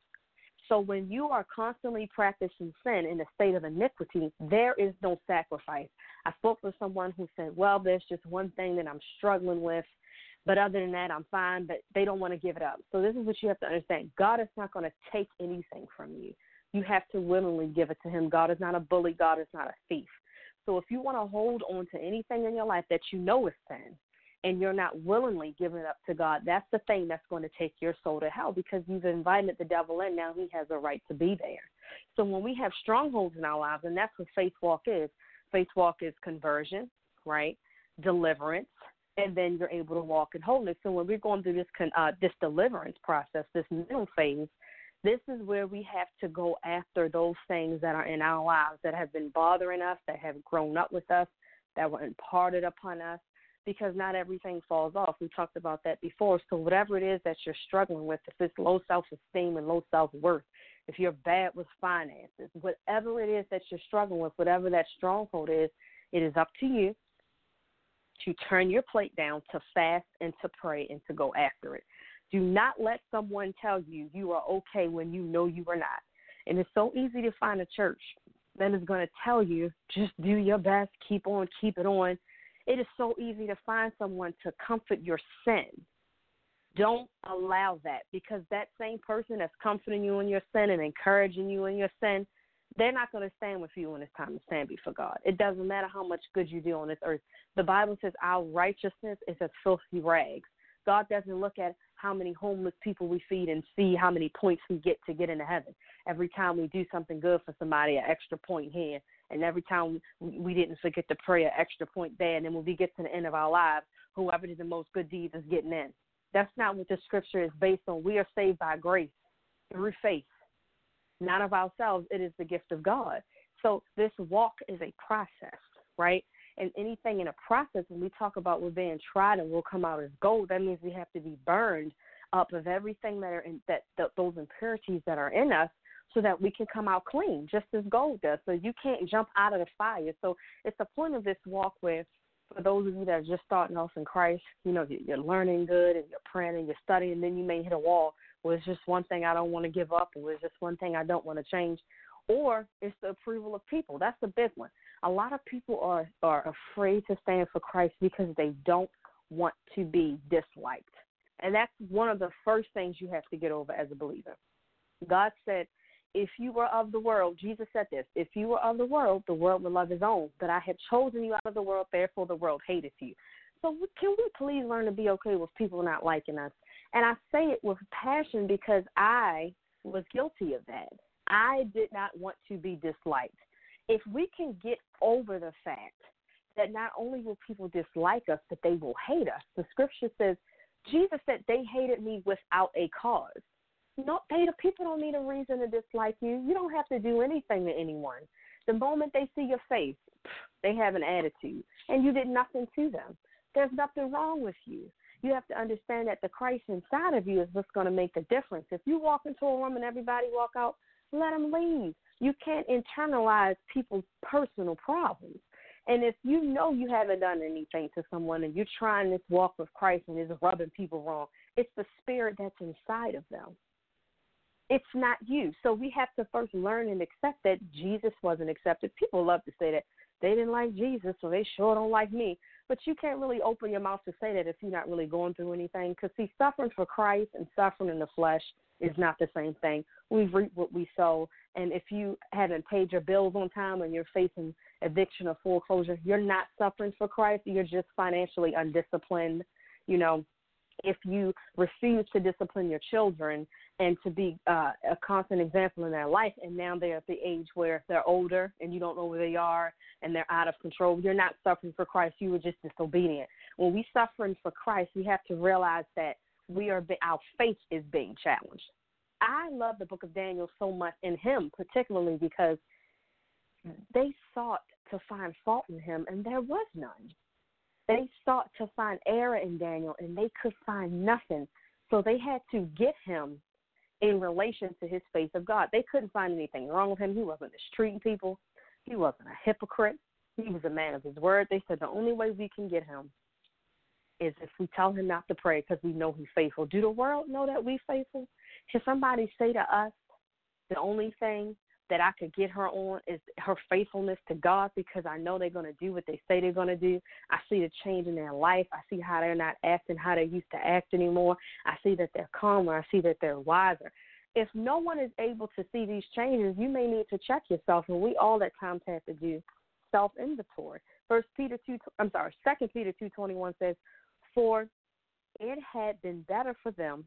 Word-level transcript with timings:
So 0.69 0.81
when 0.81 1.11
you 1.11 1.29
are 1.29 1.47
constantly 1.55 2.09
practicing 2.13 2.73
sin 2.85 3.07
in 3.07 3.21
a 3.21 3.25
state 3.35 3.55
of 3.55 3.65
iniquity, 3.65 4.33
there 4.41 4.75
is 4.75 4.95
no 5.01 5.21
sacrifice. 5.27 5.89
I 6.25 6.33
spoke 6.39 6.59
with 6.63 6.75
someone 6.79 7.13
who 7.17 7.29
said, 7.37 7.57
Well, 7.57 7.79
there's 7.79 8.05
just 8.09 8.27
one 8.27 8.51
thing 8.57 8.75
that 8.77 8.89
I'm 8.89 9.01
struggling 9.17 9.63
with, 9.63 9.85
but 10.47 10.59
other 10.59 10.81
than 10.81 10.93
that, 10.93 11.11
I'm 11.11 11.27
fine, 11.31 11.67
but 11.67 11.79
they 11.95 12.05
don't 12.05 12.21
want 12.21 12.33
to 12.33 12.39
give 12.39 12.57
it 12.57 12.63
up. 12.63 12.77
So 12.93 13.03
this 13.03 13.15
is 13.17 13.27
what 13.27 13.37
you 13.43 13.49
have 13.49 13.61
to 13.61 13.67
understand 13.67 14.11
God 14.17 14.41
is 14.41 14.49
not 14.57 14.73
going 14.73 14.85
to 14.85 14.93
take 15.13 15.29
anything 15.41 15.87
from 15.97 16.15
you. 16.15 16.33
You 16.73 16.83
have 16.83 17.03
to 17.13 17.21
willingly 17.21 17.67
give 17.67 17.91
it 17.91 17.99
to 18.05 18.09
Him. 18.09 18.29
God 18.29 18.51
is 18.51 18.61
not 18.61 18.75
a 18.75 18.81
bully, 18.81 19.13
God 19.13 19.41
is 19.41 19.49
not 19.53 19.67
a 19.67 19.75
thief. 19.89 20.09
So 20.65 20.79
if 20.79 20.85
you 20.89 21.01
want 21.01 21.17
to 21.17 21.27
hold 21.27 21.63
on 21.69 21.87
to 21.93 22.01
anything 22.01 22.45
in 22.45 22.55
your 22.55 22.67
life 22.67 22.85
that 22.91 23.01
you 23.13 23.19
know 23.19 23.47
is 23.47 23.55
sin, 23.69 23.97
and 24.45 24.61
you're 24.61 24.73
not 24.73 25.01
willingly 25.03 25.57
giving 25.59 25.79
it 25.79 25.87
up 25.87 25.97
to 26.07 26.15
God, 26.15 26.43
that's 26.45 26.67
the 26.71 26.79
thing 26.87 27.09
that's 27.09 27.25
going 27.29 27.43
to 27.43 27.51
take 27.59 27.75
your 27.81 27.95
soul 28.05 28.21
to 28.21 28.29
hell 28.29 28.53
because 28.53 28.83
you've 28.87 29.05
invited 29.05 29.57
the 29.59 29.65
devil 29.65 30.03
in. 30.03 30.15
Now 30.15 30.33
he 30.37 30.49
has 30.53 30.69
a 30.71 30.79
right 30.79 31.03
to 31.09 31.15
be 31.15 31.37
there. 31.41 31.59
So 32.15 32.23
when 32.23 32.43
we 32.43 32.55
have 32.61 32.71
strongholds 32.83 33.37
in 33.37 33.45
our 33.45 33.59
lives, 33.59 33.85
and 33.85 33.97
that's 33.97 34.13
what 34.17 34.29
faith 34.37 34.53
walk 34.63 34.83
is 34.87 35.11
faith 35.53 35.69
walk 35.77 35.97
is 36.03 36.13
conversion, 36.23 36.91
right? 37.25 37.57
Deliverance, 38.03 38.69
and 39.17 39.35
then 39.35 39.57
you're 39.59 39.71
able 39.71 39.95
to 39.97 40.03
walk 40.03 40.35
in 40.35 40.43
wholeness. 40.43 40.77
So 40.83 40.91
when 40.91 41.07
we're 41.07 41.19
going 41.19 41.43
through 41.43 41.55
this 41.55 41.67
uh, 41.97 42.13
this 42.21 42.33
deliverance 42.41 42.97
process, 43.03 43.45
this 43.55 43.65
middle 43.71 44.09
phase, 44.17 44.49
this 45.05 45.21
is 45.29 45.41
where 45.47 45.67
we 45.67 45.87
have 45.93 46.09
to 46.21 46.29
go 46.29 46.57
after 46.65 47.09
those 47.09 47.35
things 47.49 47.81
that 47.81 47.95
are 47.95 48.07
in 48.07 48.21
our 48.21 48.45
lives 48.45 48.79
that 48.83 48.95
have 48.95 49.13
been 49.13 49.31
bothering 49.31 49.83
us, 49.83 49.99
that 50.07 50.19
have 50.19 50.45
grown 50.45 50.77
up 50.77 50.93
with 50.93 51.11
us, 51.11 51.29
that 51.77 51.91
were 51.91 52.03
imparted 52.03 52.65
upon 52.65 53.01
us, 53.01 53.21
because 53.65 53.95
not 53.97 54.15
everything 54.15 54.61
falls 54.69 54.95
off. 54.95 55.17
We 55.21 55.29
talked 55.35 55.57
about 55.57 55.81
that 55.85 56.01
before. 56.01 56.41
So 56.51 56.57
whatever 56.57 56.97
it 56.97 57.03
is 57.03 57.21
that 57.25 57.37
you're 57.45 57.55
struggling 57.67 58.07
with, 58.07 58.21
if 58.27 58.35
it's 58.41 58.59
low 58.59 58.81
self 58.87 59.07
esteem 59.13 59.57
and 59.57 59.67
low 59.67 59.85
self 59.91 60.13
worth, 60.15 60.45
if 60.89 60.99
you're 60.99 61.13
bad 61.13 61.53
with 61.55 61.67
finances, 61.81 62.51
whatever 62.61 63.23
it 63.23 63.29
is 63.29 63.47
that 63.51 63.63
you're 63.71 63.81
struggling 63.87 64.21
with, 64.21 64.33
whatever 64.37 64.71
that 64.71 64.87
stronghold 64.97 65.51
is, 65.51 65.71
it 66.13 66.23
is 66.23 66.33
up 66.37 66.49
to 66.61 66.67
you 66.67 66.95
to 68.25 68.35
turn 68.49 68.71
your 68.71 68.83
plate 68.91 69.15
down, 69.17 69.43
to 69.53 69.61
fast 69.75 70.07
and 70.21 70.33
to 70.43 70.51
pray 70.61 70.87
and 70.91 71.01
to 71.07 71.13
go 71.13 71.33
after 71.35 71.75
it. 71.77 71.85
Do 72.33 72.41
not 72.41 72.75
let 72.81 73.01
someone 73.11 73.55
tell 73.61 73.81
you 73.81 74.09
you 74.13 74.33
are 74.33 74.43
okay 74.49 74.89
when 74.89 75.13
you 75.13 75.23
know 75.23 75.47
you 75.47 75.65
are 75.69 75.77
not. 75.77 76.01
And 76.47 76.59
it's 76.59 76.71
so 76.75 76.93
easy 76.95 77.23
to 77.23 77.33
find 77.39 77.61
a 77.61 77.67
church 77.67 78.01
that 78.59 78.73
is 78.73 78.83
going 78.85 79.05
to 79.07 79.13
tell 79.25 79.43
you 79.43 79.71
just 79.95 80.13
do 80.21 80.37
your 80.37 80.59
best, 80.59 80.91
keep 81.09 81.27
on, 81.27 81.49
keep 81.61 81.79
it 81.79 81.87
on. 81.87 82.19
It 82.67 82.81
is 82.81 82.87
so 82.97 83.15
easy 83.19 83.47
to 83.47 83.57
find 83.65 83.93
someone 83.99 84.35
to 84.43 84.53
comfort 84.65 85.01
your 85.03 85.19
sin. 85.45 85.67
Don't 86.77 87.09
allow 87.31 87.81
that 87.85 88.01
because 88.13 88.43
that 88.51 88.69
same 88.79 88.99
person 88.99 89.39
that's 89.39 89.53
comforting 89.63 90.05
you 90.05 90.21
in 90.21 90.29
your 90.29 90.43
sin 90.53 90.71
and 90.71 90.83
encouraging 90.83 91.49
you 91.49 91.67
in 91.67 91.77
your 91.77 91.91
sin, 92.01 92.27
they're 92.77 92.93
not 92.93 93.11
going 93.13 93.29
to 93.29 93.35
stand 93.37 93.61
with 93.61 93.71
you 93.75 93.91
when 93.91 94.03
it's 94.03 94.13
time 94.17 94.35
to 94.35 94.41
stand 94.47 94.69
before 94.69 94.93
God. 94.93 95.19
It 95.25 95.39
doesn't 95.39 95.67
matter 95.67 95.89
how 95.93 96.07
much 96.07 96.21
good 96.35 96.51
you 96.51 96.61
do 96.61 96.73
on 96.75 96.89
this 96.89 96.99
earth. 97.05 97.21
The 97.57 97.63
Bible 97.63 97.97
says 98.01 98.13
our 98.23 98.45
righteousness 98.45 99.19
is 99.27 99.37
as 99.41 99.51
filthy 99.63 100.01
rags. 100.01 100.49
God 100.85 101.07
doesn't 101.09 101.41
look 101.41 101.59
at 101.59 101.75
how 101.97 102.15
many 102.15 102.33
homeless 102.33 102.75
people 102.83 103.09
we 103.09 103.21
feed 103.29 103.49
and 103.49 103.65
see 103.75 103.97
how 103.97 104.11
many 104.11 104.31
points 104.39 104.63
we 104.71 104.77
get 104.77 104.99
to 105.07 105.15
get 105.15 105.31
into 105.31 105.45
heaven. 105.45 105.75
Every 106.09 106.29
time 106.29 106.59
we 106.59 106.69
do 106.69 106.85
something 106.93 107.19
good 107.19 107.41
for 107.45 107.55
somebody, 107.59 107.97
an 107.97 108.05
extra 108.09 108.39
point 108.39 108.71
here. 108.73 109.01
And 109.31 109.43
every 109.43 109.63
time 109.63 110.01
we 110.21 110.55
didn't 110.55 110.79
forget 110.81 111.09
to 111.09 111.17
pray, 111.25 111.45
an 111.45 111.51
extra 111.59 111.87
point 111.87 112.13
there. 112.19 112.37
And 112.37 112.47
then 112.47 112.55
when 112.55 112.65
we 112.65 112.77
get 112.77 112.95
to 112.97 113.03
the 113.03 113.13
end 113.13 113.27
of 113.27 113.35
our 113.35 113.51
lives, 113.51 113.87
whoever 114.15 114.47
did 114.47 114.59
the 114.59 114.65
most 114.65 114.89
good 114.95 115.11
deeds 115.11 115.35
is 115.35 115.43
getting 115.51 115.73
in. 115.73 115.89
That's 116.33 116.53
not 116.57 116.77
what 116.77 116.89
the 116.89 116.99
scripture 117.05 117.43
is 117.43 117.51
based 117.61 117.83
on. 117.89 118.05
We 118.05 118.19
are 118.19 118.27
saved 118.37 118.59
by 118.61 118.77
grace 118.77 119.11
through 119.73 119.93
faith, 120.01 120.25
not 121.21 121.43
of 121.43 121.53
ourselves. 121.53 122.07
It 122.11 122.21
is 122.21 122.33
the 122.39 122.45
gift 122.45 122.73
of 122.73 122.83
God. 122.83 123.23
So 123.63 123.83
this 123.97 124.13
walk 124.19 124.55
is 124.69 124.81
a 124.81 124.93
process, 125.07 125.59
right? 125.99 126.25
and 126.59 126.71
anything 126.77 127.21
in 127.21 127.29
a 127.29 127.35
process 127.47 127.85
when 127.89 128.01
we 128.01 128.11
talk 128.19 128.37
about 128.37 128.63
we're 128.63 128.71
being 128.71 128.99
tried 129.13 129.39
and 129.39 129.51
we'll 129.51 129.63
come 129.63 129.85
out 129.85 130.03
as 130.03 130.11
gold 130.21 130.49
that 130.49 130.63
means 130.63 130.79
we 130.83 130.91
have 130.91 131.11
to 131.13 131.21
be 131.21 131.37
burned 131.47 131.93
up 132.33 132.53
of 132.53 132.67
everything 132.67 133.21
that 133.21 133.33
are 133.33 133.41
in 133.41 133.61
that, 133.69 133.85
that 133.99 134.11
those 134.17 134.35
impurities 134.37 135.03
that 135.07 135.19
are 135.19 135.31
in 135.31 135.53
us 135.53 135.71
so 136.15 136.21
that 136.21 136.41
we 136.41 136.51
can 136.51 136.67
come 136.73 136.89
out 136.89 137.05
clean 137.05 137.47
just 137.51 137.67
as 137.75 137.85
gold 137.89 138.21
does 138.23 138.39
so 138.45 138.53
you 138.53 138.73
can't 138.83 139.09
jump 139.09 139.29
out 139.37 139.53
of 139.53 139.61
the 139.61 139.67
fire 139.77 140.13
so 140.23 140.37
it's 140.65 140.77
the 140.79 140.87
point 140.97 141.15
of 141.15 141.25
this 141.25 141.37
walk 141.47 141.75
with 141.83 142.07
for 142.55 142.63
those 142.63 142.87
of 142.87 142.95
you 142.95 143.05
that 143.05 143.13
are 143.13 143.23
just 143.23 143.43
starting 143.45 143.77
off 143.77 143.91
in 143.97 144.05
Christ, 144.05 144.41
you 144.65 144.71
know, 144.71 144.87
you're 144.89 145.19
learning 145.19 145.67
good 145.67 145.97
and 145.97 146.05
you're 146.09 146.21
praying 146.25 146.55
and 146.55 146.67
you're 146.69 146.77
studying, 146.85 147.15
and 147.15 147.23
then 147.23 147.37
you 147.37 147.43
may 147.43 147.61
hit 147.61 147.73
a 147.73 147.79
wall 147.79 148.15
where 148.47 148.57
it's 148.57 148.65
just 148.65 148.81
one 148.87 149.05
thing 149.05 149.25
I 149.25 149.35
don't 149.35 149.51
want 149.51 149.65
to 149.65 149.71
give 149.71 149.93
up, 149.93 150.11
or 150.15 150.33
it's 150.33 150.43
just 150.43 150.55
one 150.61 150.77
thing 150.77 150.97
I 150.97 151.05
don't 151.05 151.25
want 151.25 151.39
to 151.39 151.45
change, 151.45 151.81
or 152.29 152.67
it's 152.81 152.97
the 153.03 153.11
approval 153.11 153.55
of 153.55 153.67
people. 153.67 153.99
That's 153.99 154.17
the 154.21 154.29
big 154.29 154.51
one 154.55 154.71
a 155.03 155.11
lot 155.11 155.33
of 155.33 155.45
people 155.45 155.81
are 155.81 156.09
are 156.23 156.53
afraid 156.75 157.05
to 157.07 157.17
stand 157.23 157.47
for 157.53 157.61
Christ 157.61 157.95
because 158.01 158.35
they 158.37 158.53
don't 158.65 158.91
want 159.31 159.55
to 159.75 159.85
be 159.85 160.19
disliked. 160.31 160.89
And 161.41 161.55
that's 161.55 161.73
one 161.91 162.09
of 162.09 162.19
the 162.19 162.31
first 162.45 162.69
things 162.73 162.97
you 162.99 163.09
have 163.09 163.25
to 163.31 163.37
get 163.37 163.53
over 163.53 163.73
as 163.73 163.89
a 163.93 163.95
believer. 163.95 164.37
God 165.09 165.33
said, 165.45 165.67
if 166.15 166.31
you 166.39 166.51
were 166.51 166.67
of 166.67 166.93
the 166.93 167.01
world, 167.01 167.37
Jesus 167.39 167.67
said 167.75 167.87
this, 167.91 168.07
if 168.15 168.29
you 168.35 168.49
were 168.49 168.61
of 168.61 168.79
the 168.79 168.87
world, 168.87 169.23
the 169.27 169.35
world 169.35 169.63
would 169.63 169.73
love 169.73 169.91
his 169.91 170.01
own. 170.03 170.31
But 170.41 170.49
I 170.49 170.61
have 170.61 170.77
chosen 170.89 171.23
you 171.23 171.35
out 171.35 171.45
of 171.45 171.53
the 171.53 171.61
world, 171.61 171.89
therefore 171.93 172.27
the 172.27 172.35
world 172.35 172.63
hateth 172.67 172.93
you. 173.01 173.15
So 173.61 173.77
can 174.01 174.15
we 174.17 174.25
please 174.37 174.65
learn 174.67 174.87
to 174.87 174.93
be 174.93 175.11
okay 175.11 175.37
with 175.37 175.51
people 175.59 175.83
not 175.83 176.05
liking 176.05 176.39
us? 176.39 176.53
And 176.95 177.05
I 177.05 177.13
say 177.33 177.45
it 177.47 177.61
with 177.63 177.79
passion 177.91 178.47
because 178.47 178.85
I 178.97 179.53
was 179.85 180.05
guilty 180.13 180.55
of 180.55 180.63
that. 180.67 180.93
I 181.29 181.67
did 181.75 181.89
not 181.93 182.17
want 182.19 182.37
to 182.49 182.57
be 182.57 182.77
disliked 182.77 183.35
if 183.89 184.01
we 184.13 184.29
can 184.37 184.57
get 184.63 184.79
over 185.01 185.39
the 185.39 185.53
fact 185.65 185.95
that 186.57 186.73
not 186.73 186.91
only 186.99 187.21
will 187.21 187.39
people 187.47 187.69
dislike 187.69 188.29
us, 188.31 188.39
but 188.49 188.59
they 188.63 188.75
will 188.75 188.95
hate 189.07 189.29
us. 189.29 189.43
The 189.57 189.65
scripture 189.71 190.09
says, 190.19 190.37
Jesus 190.91 191.19
said 191.27 191.45
they 191.47 191.65
hated 191.73 192.03
me 192.03 192.23
without 192.25 192.71
a 192.77 192.89
cause. 193.01 193.31
No, 193.99 194.21
they, 194.31 194.45
the 194.45 194.53
people 194.61 194.85
don't 194.85 195.01
need 195.01 195.15
a 195.15 195.21
reason 195.21 195.59
to 195.59 195.67
dislike 195.67 196.17
you. 196.21 196.43
You 196.47 196.55
don't 196.55 196.73
have 196.73 196.87
to 196.89 196.99
do 196.99 197.23
anything 197.23 197.65
to 197.67 197.73
anyone. 197.73 198.21
The 198.67 198.75
moment 198.75 199.13
they 199.13 199.29
see 199.35 199.45
your 199.45 199.61
face, 199.69 199.97
they 200.63 200.75
have 200.75 200.95
an 200.95 201.03
attitude, 201.03 201.63
and 201.89 202.05
you 202.05 202.13
did 202.13 202.27
nothing 202.27 202.67
to 202.77 202.91
them. 202.91 203.17
There's 203.55 203.71
nothing 203.73 204.11
wrong 204.11 204.43
with 204.43 204.57
you. 204.65 204.91
You 205.27 205.35
have 205.35 205.49
to 205.49 205.61
understand 205.61 206.07
that 206.07 206.21
the 206.23 206.29
Christ 206.29 206.63
inside 206.69 207.15
of 207.15 207.27
you 207.27 207.43
is 207.43 207.49
what's 207.53 207.71
going 207.75 207.87
to 207.87 207.91
make 207.91 208.15
the 208.15 208.25
difference. 208.31 208.65
If 208.71 208.81
you 208.85 209.01
walk 209.01 209.23
into 209.27 209.45
a 209.45 209.61
room 209.61 209.75
and 209.75 209.85
everybody 209.85 210.29
walk 210.31 210.51
out, 210.57 210.77
let 211.11 211.33
them 211.33 211.51
leave. 211.51 211.97
You 212.21 212.33
can't 212.45 212.65
internalize 212.69 213.57
people's 213.75 214.05
personal 214.23 214.77
problems. 214.77 215.39
And 215.89 216.05
if 216.05 216.15
you 216.23 216.45
know 216.45 216.73
you 216.73 216.89
haven't 216.89 217.19
done 217.19 217.41
anything 217.43 217.89
to 217.97 218.05
someone 218.09 218.45
and 218.45 218.55
you're 218.55 218.67
trying 218.79 219.11
this 219.11 219.21
walk 219.29 219.55
with 219.59 219.69
Christ 219.75 220.05
and 220.07 220.17
it's 220.17 220.31
rubbing 220.41 220.71
people 220.77 221.03
wrong, 221.03 221.27
it's 221.57 221.71
the 221.77 221.85
spirit 222.01 222.37
that's 222.39 222.55
inside 222.61 223.17
of 223.17 223.25
them. 223.29 223.57
It's 224.71 224.85
not 224.95 225.17
you. 225.27 225.51
So 225.65 225.73
we 225.73 225.93
have 225.97 226.15
to 226.21 226.27
first 226.31 226.55
learn 226.55 226.89
and 226.89 227.03
accept 227.03 227.43
that 227.43 227.59
Jesus 227.75 228.13
wasn't 228.23 228.51
accepted. 228.51 228.95
People 228.95 229.27
love 229.27 229.45
to 229.47 229.53
say 229.59 229.73
that 229.73 229.83
they 230.23 230.31
didn't 230.31 230.53
like 230.53 230.73
Jesus, 230.77 231.17
so 231.21 231.29
they 231.29 231.45
sure 231.57 231.75
don't 231.75 231.91
like 231.91 232.13
me. 232.13 232.39
But 232.69 232.79
you 232.85 232.95
can't 232.95 233.21
really 233.21 233.41
open 233.43 233.71
your 233.71 233.81
mouth 233.81 234.01
to 234.07 234.13
say 234.21 234.35
that 234.35 234.47
if 234.47 234.57
you're 234.61 234.73
not 234.73 234.89
really 234.89 235.07
going 235.07 235.35
through 235.35 235.53
anything. 235.53 235.93
Because, 235.93 236.11
see, 236.17 236.31
suffering 236.37 236.71
for 236.75 236.85
Christ 236.85 237.31
and 237.35 237.47
suffering 237.55 237.91
in 237.91 237.99
the 237.99 238.09
flesh 238.15 238.43
is 238.81 238.97
not 238.99 239.19
the 239.19 239.29
same 239.35 239.55
thing. 239.61 239.85
We 240.11 240.25
reap 240.25 240.51
what 240.55 240.73
we 240.73 240.89
sow. 240.97 241.29
And 241.55 241.73
if 241.73 241.85
you 241.91 242.19
haven't 242.33 242.67
paid 242.67 242.93
your 242.93 243.01
bills 243.01 243.35
on 243.37 243.49
time 243.51 243.83
and 243.83 243.95
you're 243.95 244.07
facing 244.13 244.55
eviction 244.83 245.29
or 245.29 245.37
foreclosure, 245.43 245.99
you're 246.05 246.19
not 246.21 246.47
suffering 246.59 246.93
for 246.99 247.09
Christ. 247.09 247.43
You're 247.45 247.65
just 247.65 247.87
financially 247.97 248.55
undisciplined. 248.57 249.45
You 249.87 249.99
know, 249.99 250.25
if 250.87 250.97
you 251.05 251.35
refuse 251.57 252.07
to 252.13 252.21
discipline 252.21 252.71
your 252.71 252.81
children 252.91 253.47
and 253.79 253.97
to 254.05 254.11
be 254.11 254.39
uh, 254.47 254.71
a 254.91 254.97
constant 255.07 255.41
example 255.41 255.85
in 255.85 255.91
their 255.91 256.07
life, 256.07 256.33
and 256.43 256.57
now 256.57 256.79
they're 256.79 256.97
at 256.97 257.07
the 257.07 257.19
age 257.25 257.49
where 257.55 257.83
they're 257.89 258.07
older 258.09 258.53
and 258.61 258.73
you 258.73 258.81
don't 258.81 258.97
know 258.97 259.05
where 259.05 259.19
they 259.19 259.37
are 259.37 259.75
and 260.03 260.15
they're 260.15 260.31
out 260.31 260.49
of 260.49 260.55
control, 260.63 261.01
you're 261.01 261.13
not 261.13 261.35
suffering 261.45 261.75
for 261.77 261.85
Christ. 261.85 262.15
You 262.21 262.31
were 262.31 262.39
just 262.39 262.57
disobedient. 262.63 263.29
When 263.57 263.75
we 263.75 263.85
suffering 263.93 264.37
for 264.43 264.53
Christ, 264.53 264.91
we 264.95 265.05
have 265.05 265.25
to 265.25 265.35
realize 265.35 265.85
that 265.97 266.17
we 266.49 266.71
are 266.71 266.85
our 267.03 267.19
faith 267.37 267.57
is 267.71 267.83
being 267.91 268.15
challenged. 268.23 268.63
I 269.21 269.49
love 269.51 269.77
the 269.79 269.87
book 269.87 270.03
of 270.03 270.15
Daniel 270.15 270.49
so 270.59 270.71
much 270.71 270.95
in 271.03 271.17
him, 271.17 271.51
particularly 271.57 272.17
because 272.17 272.59
they 273.93 274.15
sought 274.35 274.63
to 274.91 275.01
find 275.09 275.35
fault 275.45 275.65
in 275.69 275.81
him, 275.81 276.07
and 276.09 276.25
there 276.25 276.41
was 276.41 276.67
none. 276.75 277.13
They 277.89 278.09
sought 278.25 278.51
to 278.59 278.69
find 278.75 278.99
error 279.07 279.37
in 279.37 279.59
Daniel, 279.59 279.95
and 279.99 280.17
they 280.17 280.31
could 280.43 280.55
find 280.65 281.05
nothing. 281.05 281.47
So 281.91 282.03
they 282.03 282.19
had 282.19 282.41
to 282.51 282.69
get 282.77 282.95
him 283.05 283.41
in 284.01 284.21
relation 284.21 284.75
to 284.81 284.89
his 284.89 285.03
faith 285.13 285.31
of 285.35 285.45
God. 285.45 285.69
They 285.73 285.85
couldn't 285.91 286.13
find 286.13 286.35
anything 286.35 286.69
wrong 286.69 286.91
with 286.91 286.99
him. 286.99 287.15
He 287.15 287.23
wasn't 287.23 287.53
mistreating 287.53 288.01
people. 288.01 288.39
He 288.85 288.97
wasn't 288.97 289.29
a 289.29 289.39
hypocrite. 289.45 289.97
He 290.37 290.53
was 290.53 290.65
a 290.65 290.71
man 290.71 290.95
of 290.95 291.03
his 291.03 291.17
word. 291.17 291.47
They 291.51 291.63
said 291.67 291.81
the 291.81 291.89
only 291.89 292.13
way 292.13 292.31
we 292.31 292.51
can 292.55 292.69
get 292.69 292.85
him 292.85 293.11
is 294.21 294.35
if 294.41 294.51
we 294.59 294.69
tell 294.75 294.93
him 294.93 295.07
not 295.07 295.27
to 295.29 295.35
pray 295.35 295.61
because 295.61 295.83
we 295.83 295.93
know 295.93 296.13
he's 296.13 296.27
faithful. 296.35 296.67
Do 296.67 296.81
the 296.81 296.91
world 296.91 297.29
know 297.29 297.47
that 297.47 297.63
we 297.63 297.79
faithful? 297.87 298.29
Can 298.71 298.81
somebody 298.85 299.31
say 299.39 299.53
to 299.53 299.77
us 299.77 299.93
the 300.71 300.79
only 300.79 301.15
thing 301.21 301.57
that 301.91 302.01
I 302.01 302.11
could 302.19 302.35
get 302.35 302.51
her 302.51 302.69
on 302.69 303.01
is 303.07 303.21
her 303.39 303.55
faithfulness 303.71 304.19
to 304.29 304.35
God 304.35 304.71
because 304.75 305.05
I 305.07 305.19
know 305.19 305.39
they're 305.39 305.51
going 305.51 305.67
to 305.67 305.73
do 305.85 305.93
what 305.93 306.05
they 306.07 306.21
say 306.29 306.41
they're 306.41 306.53
going 306.53 306.69
to 306.69 306.77
do. 306.77 307.01
I 307.31 307.39
see 307.49 307.61
the 307.61 307.71
change 307.85 308.07
in 308.07 308.15
their 308.15 308.33
life. 308.33 308.67
I 308.73 308.79
see 308.91 309.01
how 309.01 309.21
they're 309.21 309.35
not 309.35 309.57
acting 309.65 309.97
how 309.97 310.15
they 310.15 310.25
used 310.25 310.51
to 310.53 310.59
act 310.59 310.95
anymore. 310.95 311.37
I 311.65 311.75
see 311.83 311.95
that 311.97 312.11
they're 312.15 312.31
calmer. 312.39 312.79
I 312.79 312.85
see 312.91 313.01
that 313.03 313.17
they're 313.21 313.41
wiser. 313.41 313.93
If 314.35 314.49
no 314.55 314.79
one 314.79 314.99
is 314.99 315.11
able 315.19 315.49
to 315.57 315.65
see 315.73 315.87
these 315.87 316.05
changes, 316.15 316.55
you 316.59 316.69
may 316.69 316.87
need 316.87 317.07
to 317.11 317.19
check 317.27 317.45
yourself, 317.49 317.87
and 317.89 318.01
we 318.01 318.17
all 318.17 318.43
at 318.43 318.53
times 318.61 318.83
have 318.87 319.05
to 319.07 319.15
do 319.15 319.43
self 319.91 320.13
inventory. 320.21 320.81
First 321.09 321.29
Peter 321.37 321.59
two, 321.65 321.79
I'm 321.99 322.11
sorry, 322.11 322.35
Second 322.45 322.69
Peter 322.73 322.93
two 322.99 323.09
twenty 323.11 323.35
one 323.35 323.55
says, 323.59 323.77
for 324.35 324.67
it 325.41 325.59
had 325.73 326.01
been 326.03 326.23
better 326.23 326.55
for 326.63 326.73
them 326.73 327.07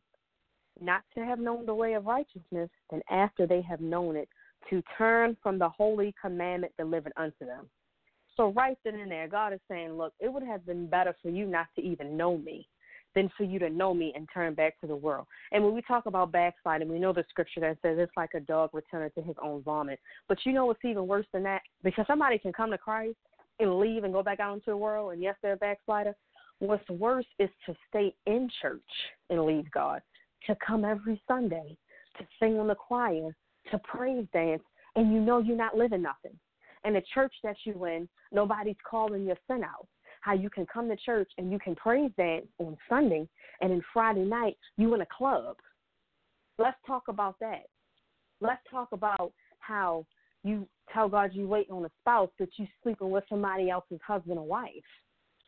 not 0.81 1.03
to 1.15 1.24
have 1.25 1.39
known 1.39 1.65
the 1.65 1.75
way 1.75 1.93
of 1.93 2.05
righteousness 2.05 2.69
than 2.89 3.01
after 3.09 3.45
they 3.45 3.62
have 3.62 3.81
known 3.81 4.15
it 4.15 4.29
to 4.69 4.81
turn 4.97 5.37
from 5.41 5.57
the 5.59 5.69
holy 5.69 6.13
commandment 6.21 6.73
delivered 6.77 7.13
unto 7.17 7.45
them. 7.45 7.69
So, 8.35 8.51
right 8.53 8.77
then 8.83 8.95
and 8.95 9.11
there, 9.11 9.27
God 9.27 9.53
is 9.53 9.59
saying, 9.69 9.93
Look, 9.93 10.13
it 10.19 10.31
would 10.31 10.43
have 10.43 10.65
been 10.65 10.87
better 10.87 11.15
for 11.21 11.29
you 11.29 11.45
not 11.45 11.67
to 11.75 11.81
even 11.81 12.15
know 12.15 12.37
me 12.37 12.67
than 13.15 13.29
for 13.35 13.43
you 13.43 13.57
to 13.59 13.69
know 13.69 13.93
me 13.93 14.13
and 14.15 14.29
turn 14.31 14.53
back 14.53 14.79
to 14.79 14.87
the 14.87 14.95
world. 14.95 15.25
And 15.51 15.63
when 15.63 15.73
we 15.73 15.81
talk 15.81 16.05
about 16.05 16.31
backsliding, 16.31 16.87
we 16.87 16.99
know 16.99 17.11
the 17.11 17.25
scripture 17.29 17.59
that 17.61 17.77
says 17.81 17.97
it's 17.99 18.11
like 18.15 18.35
a 18.35 18.39
dog 18.39 18.69
returning 18.71 19.09
to 19.15 19.21
his 19.21 19.35
own 19.41 19.63
vomit. 19.63 19.99
But 20.27 20.37
you 20.45 20.53
know 20.53 20.67
what's 20.67 20.85
even 20.85 21.07
worse 21.07 21.25
than 21.33 21.43
that? 21.43 21.61
Because 21.83 22.05
somebody 22.07 22.37
can 22.37 22.53
come 22.53 22.69
to 22.69 22.77
Christ 22.77 23.17
and 23.59 23.79
leave 23.79 24.03
and 24.03 24.13
go 24.13 24.21
back 24.21 24.39
out 24.39 24.53
into 24.53 24.67
the 24.67 24.77
world, 24.77 25.13
and 25.13 25.21
yes, 25.21 25.35
they're 25.41 25.53
a 25.53 25.57
backslider, 25.57 26.15
What's 26.59 26.87
worse 26.89 27.25
is 27.39 27.49
to 27.65 27.75
stay 27.87 28.13
in 28.25 28.49
church 28.61 28.81
and 29.29 29.45
leave 29.45 29.71
God, 29.71 30.01
to 30.45 30.55
come 30.65 30.83
every 30.83 31.21
Sunday, 31.25 31.77
to 32.17 32.27
sing 32.37 32.57
in 32.57 32.67
the 32.67 32.75
choir, 32.75 33.33
to 33.71 33.79
praise 33.79 34.25
dance 34.33 34.63
and 34.95 35.13
you 35.13 35.19
know 35.19 35.39
you're 35.39 35.55
not 35.55 35.77
living 35.77 36.01
nothing. 36.01 36.37
And 36.83 36.95
the 36.95 37.03
church 37.13 37.33
that 37.43 37.57
you 37.65 37.85
in, 37.85 38.07
nobody's 38.31 38.75
calling 38.89 39.25
your 39.25 39.37
sin 39.47 39.63
out. 39.63 39.87
How 40.21 40.33
you 40.33 40.49
can 40.49 40.65
come 40.65 40.89
to 40.89 40.95
church 40.97 41.31
and 41.37 41.51
you 41.51 41.59
can 41.59 41.75
praise 41.75 42.11
dance 42.17 42.47
on 42.57 42.77
Sunday 42.89 43.27
and 43.61 43.71
then 43.71 43.81
Friday 43.93 44.23
night 44.23 44.57
you 44.77 44.93
in 44.93 45.01
a 45.01 45.05
club. 45.05 45.57
Let's 46.57 46.77
talk 46.85 47.03
about 47.07 47.35
that. 47.39 47.63
Let's 48.41 48.61
talk 48.69 48.89
about 48.91 49.31
how 49.59 50.05
you 50.43 50.67
tell 50.93 51.09
God 51.09 51.31
you 51.33 51.47
waiting 51.47 51.73
on 51.73 51.85
a 51.85 51.91
spouse, 52.01 52.29
but 52.37 52.49
you 52.57 52.67
sleeping 52.83 53.11
with 53.11 53.23
somebody 53.29 53.69
else's 53.69 53.99
husband 54.05 54.39
or 54.39 54.45
wife. 54.45 54.71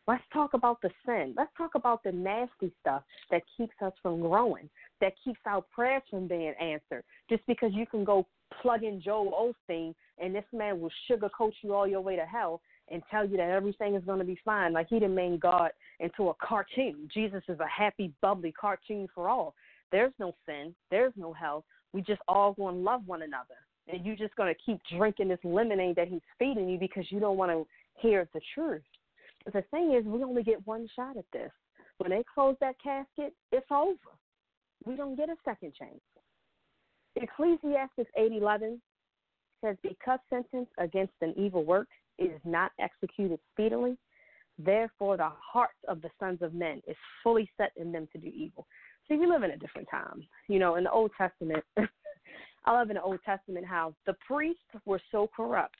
Let's 0.08 0.24
talk 0.32 0.54
about 0.54 0.80
the 0.82 0.90
sin. 1.06 1.34
Let's 1.36 1.52
talk 1.56 1.76
about 1.76 2.02
the 2.02 2.10
nasty 2.10 2.72
stuff 2.80 3.02
that 3.30 3.42
keeps 3.56 3.74
us 3.80 3.92
from 4.02 4.20
growing, 4.20 4.68
that 5.00 5.12
keeps 5.24 5.38
our 5.46 5.62
prayers 5.62 6.02
from 6.10 6.26
being 6.26 6.54
answered. 6.60 7.04
Just 7.28 7.46
because 7.46 7.70
you 7.72 7.86
can 7.86 8.04
go 8.04 8.26
plug 8.60 8.82
in 8.82 9.00
Joel 9.00 9.54
Osteen 9.70 9.94
and 10.18 10.34
this 10.34 10.44
man 10.52 10.80
will 10.80 10.90
sugarcoat 11.08 11.52
you 11.62 11.74
all 11.74 11.86
your 11.86 12.00
way 12.00 12.16
to 12.16 12.26
hell 12.26 12.60
and 12.90 13.02
tell 13.10 13.26
you 13.26 13.36
that 13.36 13.48
everything 13.48 13.94
is 13.94 14.04
going 14.04 14.18
to 14.18 14.24
be 14.24 14.38
fine, 14.44 14.72
like 14.72 14.88
he 14.88 14.98
done 14.98 15.14
made 15.14 15.40
God 15.40 15.70
into 16.00 16.28
a 16.30 16.34
cartoon. 16.34 17.08
Jesus 17.14 17.42
is 17.48 17.60
a 17.60 17.66
happy, 17.66 18.12
bubbly 18.20 18.52
cartoon 18.52 19.08
for 19.14 19.28
all. 19.28 19.54
There's 19.92 20.12
no 20.18 20.34
sin. 20.46 20.74
There's 20.90 21.12
no 21.16 21.32
hell. 21.32 21.64
We 21.92 22.02
just 22.02 22.20
all 22.26 22.54
going 22.54 22.76
to 22.76 22.80
love 22.80 23.02
one 23.06 23.22
another. 23.22 23.54
And 23.88 24.04
you're 24.04 24.16
just 24.16 24.34
going 24.36 24.52
to 24.52 24.60
keep 24.64 24.80
drinking 24.96 25.28
this 25.28 25.38
lemonade 25.44 25.96
that 25.96 26.08
he's 26.08 26.20
feeding 26.38 26.68
you 26.68 26.78
because 26.78 27.04
you 27.10 27.20
don't 27.20 27.36
want 27.36 27.50
to 27.52 27.66
hear 28.00 28.28
the 28.34 28.40
truth. 28.54 28.82
The 29.46 29.62
thing 29.70 29.94
is, 29.94 30.04
we 30.04 30.22
only 30.22 30.42
get 30.42 30.66
one 30.66 30.88
shot 30.94 31.16
at 31.16 31.24
this. 31.32 31.50
When 31.98 32.10
they 32.10 32.24
close 32.32 32.56
that 32.60 32.76
casket, 32.82 33.34
it's 33.50 33.66
over. 33.70 33.96
We 34.84 34.96
don't 34.96 35.16
get 35.16 35.28
a 35.28 35.36
second 35.44 35.74
chance. 35.74 36.00
Ecclesiastes 37.16 38.10
8:11 38.16 38.80
says, 39.60 39.76
"Because 39.82 40.18
sentence 40.30 40.70
against 40.78 41.14
an 41.20 41.34
evil 41.36 41.64
work 41.64 41.88
is 42.18 42.40
not 42.44 42.72
executed 42.78 43.40
speedily, 43.50 43.98
therefore 44.58 45.16
the 45.16 45.28
heart 45.28 45.76
of 45.88 46.00
the 46.02 46.10
sons 46.18 46.42
of 46.42 46.54
men 46.54 46.82
is 46.86 46.96
fully 47.22 47.50
set 47.56 47.76
in 47.76 47.92
them 47.92 48.06
to 48.08 48.18
do 48.18 48.28
evil." 48.28 48.66
See, 49.08 49.16
we 49.16 49.26
live 49.26 49.42
in 49.42 49.50
a 49.50 49.56
different 49.56 49.88
time. 49.88 50.26
You 50.48 50.58
know, 50.58 50.76
in 50.76 50.84
the 50.84 50.90
Old 50.90 51.12
Testament, 51.14 51.64
I 52.64 52.72
love 52.72 52.90
in 52.90 52.96
the 52.96 53.02
Old 53.02 53.22
Testament 53.24 53.66
how 53.66 53.94
the 54.06 54.14
priests 54.26 54.62
were 54.84 55.00
so 55.10 55.28
corrupt 55.28 55.78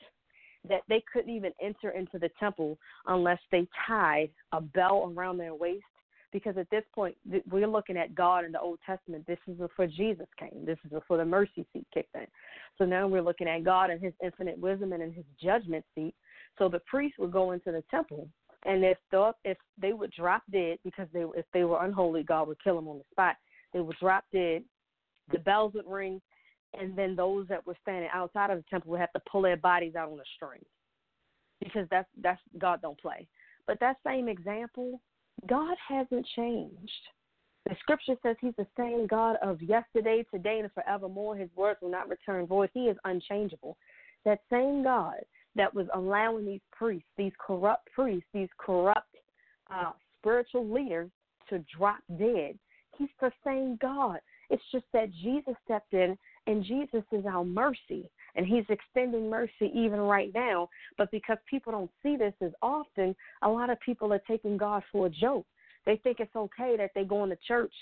that 0.67 0.81
they 0.89 1.03
couldn't 1.11 1.33
even 1.33 1.51
enter 1.61 1.91
into 1.91 2.19
the 2.19 2.29
temple 2.39 2.77
unless 3.07 3.39
they 3.51 3.67
tied 3.87 4.29
a 4.51 4.61
bell 4.61 5.13
around 5.15 5.37
their 5.37 5.55
waist. 5.55 5.83
Because 6.31 6.57
at 6.57 6.69
this 6.71 6.83
point, 6.95 7.15
we're 7.51 7.67
looking 7.67 7.95
at 7.95 8.15
God 8.15 8.43
in 8.43 8.51
the 8.51 8.59
Old 8.59 8.79
Testament. 8.83 9.23
This 9.27 9.37
is 9.47 9.55
before 9.55 9.85
Jesus 9.85 10.25
came. 10.39 10.65
This 10.65 10.79
is 10.83 10.89
before 10.89 11.17
the 11.17 11.25
mercy 11.25 11.63
seat 11.71 11.85
kicked 11.93 12.15
in. 12.15 12.25
So 12.79 12.85
now 12.85 13.07
we're 13.07 13.21
looking 13.21 13.47
at 13.47 13.63
God 13.63 13.91
and 13.91 14.01
His 14.01 14.13
infinite 14.23 14.57
wisdom 14.57 14.93
and 14.93 15.03
in 15.03 15.13
His 15.13 15.25
judgment 15.41 15.85
seat. 15.93 16.15
So 16.57 16.69
the 16.69 16.79
priests 16.87 17.19
would 17.19 17.31
go 17.31 17.51
into 17.51 17.71
the 17.71 17.83
temple, 17.91 18.27
and 18.65 18.83
if 18.83 18.97
the, 19.11 19.31
if 19.43 19.57
they 19.79 19.93
would 19.93 20.11
drop 20.11 20.43
dead 20.51 20.77
because 20.83 21.07
they 21.13 21.23
if 21.35 21.45
they 21.53 21.63
were 21.63 21.83
unholy, 21.83 22.23
God 22.23 22.47
would 22.47 22.63
kill 22.63 22.75
them 22.75 22.87
on 22.87 22.97
the 22.97 23.03
spot. 23.11 23.35
They 23.73 23.79
would 23.81 23.97
drop 23.99 24.23
dead. 24.31 24.63
The 25.31 25.39
bells 25.39 25.73
would 25.73 25.87
ring, 25.87 26.21
and 26.79 26.95
then 26.95 27.15
those 27.15 27.47
that 27.47 27.65
were 27.65 27.77
standing 27.81 28.09
outside 28.13 28.49
of 28.49 28.57
the 28.57 28.65
temple 28.69 28.91
would 28.91 28.99
have 28.99 29.13
to 29.13 29.21
pull 29.29 29.41
their 29.41 29.57
bodies 29.57 29.95
out 29.95 30.11
on 30.11 30.19
a 30.19 30.23
string 30.35 30.61
because 31.63 31.87
that's 31.89 32.09
that's 32.21 32.41
God 32.57 32.81
don't 32.81 32.99
play. 32.99 33.27
But 33.67 33.79
that 33.79 33.97
same 34.05 34.27
example, 34.27 34.99
God 35.47 35.75
hasn't 35.87 36.25
changed. 36.35 36.91
The 37.67 37.75
scripture 37.79 38.15
says 38.21 38.35
he's 38.41 38.55
the 38.57 38.67
same 38.77 39.07
God 39.07 39.37
of 39.41 39.61
yesterday, 39.61 40.25
today, 40.33 40.59
and 40.59 40.69
forevermore. 40.73 41.37
His 41.37 41.49
words 41.55 41.79
will 41.81 41.91
not 41.91 42.09
return 42.09 42.45
void. 42.45 42.69
He 42.73 42.85
is 42.87 42.97
unchangeable. 43.05 43.77
That 44.25 44.39
same 44.51 44.83
God 44.83 45.21
that 45.55 45.73
was 45.73 45.87
allowing 45.93 46.45
these 46.45 46.61
priests, 46.71 47.07
these 47.17 47.31
corrupt 47.39 47.89
priests, 47.93 48.27
these 48.33 48.49
corrupt 48.57 49.15
uh, 49.73 49.91
spiritual 50.19 50.69
leaders 50.69 51.09
to 51.49 51.63
drop 51.77 51.99
dead, 52.17 52.57
he's 52.97 53.09
the 53.21 53.31
same 53.45 53.77
God. 53.81 54.19
It's 54.49 54.63
just 54.71 54.85
that 54.93 55.11
Jesus 55.11 55.55
stepped 55.63 55.93
in 55.93 56.17
and 56.47 56.63
Jesus 56.63 57.03
is 57.11 57.25
our 57.25 57.45
mercy. 57.45 58.09
And 58.35 58.45
he's 58.45 58.65
extending 58.69 59.29
mercy 59.29 59.71
even 59.75 59.99
right 59.99 60.31
now. 60.33 60.67
But 60.97 61.11
because 61.11 61.37
people 61.49 61.71
don't 61.71 61.91
see 62.01 62.17
this 62.17 62.33
as 62.41 62.51
often, 62.61 63.15
a 63.43 63.49
lot 63.49 63.69
of 63.69 63.79
people 63.81 64.11
are 64.11 64.21
taking 64.27 64.57
God 64.57 64.81
for 64.91 65.05
a 65.05 65.09
joke. 65.09 65.45
They 65.85 65.97
think 65.97 66.19
it's 66.19 66.35
okay 66.35 66.75
that 66.77 66.91
they 66.95 67.03
go 67.03 67.23
into 67.23 67.37
church 67.47 67.73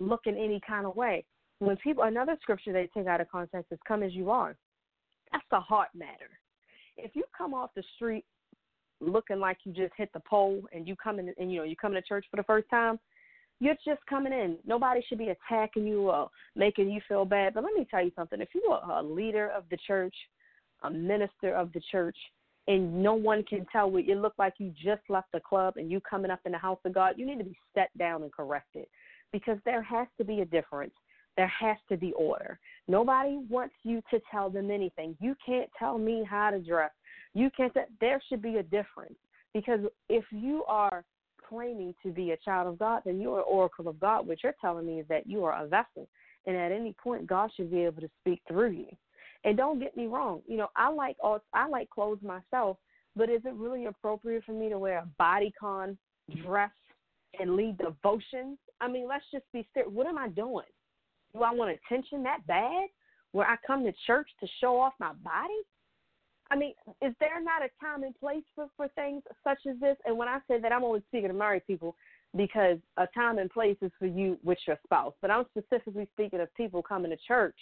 looking 0.00 0.36
any 0.36 0.60
kind 0.66 0.86
of 0.86 0.96
way. 0.96 1.24
When 1.60 1.76
people, 1.76 2.02
another 2.02 2.36
scripture 2.42 2.72
they 2.72 2.88
take 2.94 3.06
out 3.06 3.20
of 3.20 3.30
context 3.30 3.70
is 3.70 3.78
"Come 3.86 4.02
as 4.02 4.12
you 4.12 4.30
are." 4.30 4.56
That's 5.30 5.44
a 5.52 5.60
heart 5.60 5.88
matter. 5.94 6.30
If 6.96 7.14
you 7.14 7.22
come 7.36 7.54
off 7.54 7.70
the 7.76 7.84
street 7.94 8.24
looking 9.00 9.38
like 9.38 9.58
you 9.64 9.72
just 9.72 9.92
hit 9.96 10.10
the 10.12 10.20
pole 10.20 10.62
and 10.72 10.88
you 10.88 10.96
come 10.96 11.18
in 11.18 11.32
and 11.38 11.52
you 11.52 11.58
know 11.58 11.64
you 11.64 11.76
come 11.76 11.92
to 11.92 12.02
church 12.02 12.26
for 12.30 12.36
the 12.36 12.42
first 12.42 12.68
time, 12.70 12.98
you're 13.62 13.76
just 13.86 14.04
coming 14.06 14.32
in. 14.32 14.56
Nobody 14.66 15.00
should 15.08 15.18
be 15.18 15.28
attacking 15.28 15.86
you 15.86 16.10
or 16.10 16.28
making 16.56 16.90
you 16.90 17.00
feel 17.06 17.24
bad. 17.24 17.54
But 17.54 17.62
let 17.62 17.74
me 17.74 17.86
tell 17.88 18.04
you 18.04 18.10
something. 18.16 18.40
If 18.40 18.48
you 18.56 18.64
are 18.72 18.98
a 18.98 19.02
leader 19.02 19.50
of 19.50 19.62
the 19.70 19.76
church, 19.86 20.14
a 20.82 20.90
minister 20.90 21.54
of 21.54 21.72
the 21.72 21.80
church, 21.92 22.16
and 22.66 23.00
no 23.00 23.14
one 23.14 23.44
can 23.44 23.64
tell 23.70 23.88
what 23.88 24.04
you 24.04 24.16
look 24.16 24.34
like 24.36 24.54
you 24.58 24.72
just 24.84 25.02
left 25.08 25.30
the 25.32 25.38
club 25.38 25.74
and 25.76 25.92
you 25.92 26.00
coming 26.00 26.30
up 26.32 26.40
in 26.44 26.50
the 26.50 26.58
house 26.58 26.80
of 26.84 26.92
God, 26.92 27.14
you 27.16 27.24
need 27.24 27.38
to 27.38 27.44
be 27.44 27.56
set 27.72 27.96
down 27.96 28.24
and 28.24 28.32
corrected 28.32 28.86
because 29.32 29.58
there 29.64 29.82
has 29.82 30.08
to 30.18 30.24
be 30.24 30.40
a 30.40 30.44
difference. 30.44 30.94
There 31.36 31.52
has 31.60 31.76
to 31.88 31.96
be 31.96 32.12
order. 32.14 32.58
Nobody 32.88 33.38
wants 33.48 33.76
you 33.84 34.02
to 34.10 34.20
tell 34.28 34.50
them 34.50 34.72
anything. 34.72 35.16
You 35.20 35.36
can't 35.46 35.70
tell 35.78 35.98
me 35.98 36.26
how 36.28 36.50
to 36.50 36.58
dress. 36.58 36.90
You 37.32 37.48
can't. 37.56 37.72
There 38.00 38.20
should 38.28 38.42
be 38.42 38.56
a 38.56 38.62
difference 38.64 39.14
because 39.54 39.80
if 40.08 40.24
you 40.32 40.64
are 40.66 41.04
claiming 41.52 41.94
to 42.02 42.10
be 42.10 42.30
a 42.30 42.36
child 42.38 42.68
of 42.68 42.78
God, 42.78 43.02
then 43.04 43.20
you're 43.20 43.38
an 43.38 43.44
oracle 43.46 43.88
of 43.88 44.00
God. 44.00 44.26
What 44.26 44.42
you're 44.42 44.54
telling 44.60 44.86
me 44.86 45.00
is 45.00 45.06
that 45.08 45.26
you 45.26 45.44
are 45.44 45.62
a 45.62 45.66
vessel. 45.66 46.08
And 46.46 46.56
at 46.56 46.72
any 46.72 46.94
point, 47.02 47.26
God 47.26 47.50
should 47.54 47.70
be 47.70 47.84
able 47.84 48.00
to 48.00 48.10
speak 48.20 48.40
through 48.48 48.70
you. 48.70 48.86
And 49.44 49.56
don't 49.56 49.80
get 49.80 49.96
me 49.96 50.06
wrong, 50.06 50.40
you 50.46 50.56
know, 50.56 50.68
I 50.76 50.88
like 50.88 51.16
all 51.20 51.42
I 51.52 51.66
like 51.66 51.90
clothes 51.90 52.22
myself, 52.22 52.76
but 53.16 53.28
is 53.28 53.42
it 53.44 53.54
really 53.54 53.86
appropriate 53.86 54.44
for 54.44 54.52
me 54.52 54.68
to 54.68 54.78
wear 54.78 54.98
a 54.98 55.22
bodycon 55.22 55.96
dress 56.44 56.70
and 57.38 57.56
lead 57.56 57.76
devotions? 57.78 58.58
I 58.80 58.88
mean, 58.88 59.08
let's 59.08 59.24
just 59.32 59.44
be 59.52 59.66
serious. 59.74 59.92
What 59.92 60.06
am 60.06 60.16
I 60.16 60.28
doing? 60.28 60.66
Do 61.34 61.42
I 61.42 61.52
want 61.52 61.76
attention 61.76 62.22
that 62.22 62.46
bad? 62.46 62.88
Where 63.32 63.46
I 63.46 63.56
come 63.66 63.82
to 63.84 63.92
church 64.06 64.28
to 64.40 64.46
show 64.60 64.78
off 64.78 64.92
my 65.00 65.12
body? 65.24 65.60
I 66.52 66.56
mean, 66.56 66.74
is 67.00 67.14
there 67.18 67.42
not 67.42 67.62
a 67.62 67.70
time 67.80 68.02
and 68.02 68.14
place 68.20 68.44
for, 68.54 68.66
for 68.76 68.86
things 68.88 69.22
such 69.42 69.60
as 69.66 69.80
this? 69.80 69.96
And 70.04 70.18
when 70.18 70.28
I 70.28 70.38
say 70.46 70.60
that, 70.60 70.70
I'm 70.70 70.84
only 70.84 71.02
speaking 71.08 71.28
to 71.28 71.34
married 71.34 71.66
people 71.66 71.96
because 72.36 72.76
a 72.98 73.06
time 73.14 73.38
and 73.38 73.50
place 73.50 73.78
is 73.80 73.90
for 73.98 74.04
you 74.04 74.38
with 74.44 74.58
your 74.66 74.76
spouse. 74.84 75.14
But 75.22 75.30
I'm 75.30 75.46
specifically 75.56 76.06
speaking 76.12 76.40
of 76.40 76.54
people 76.54 76.82
coming 76.82 77.10
to 77.10 77.16
church 77.26 77.56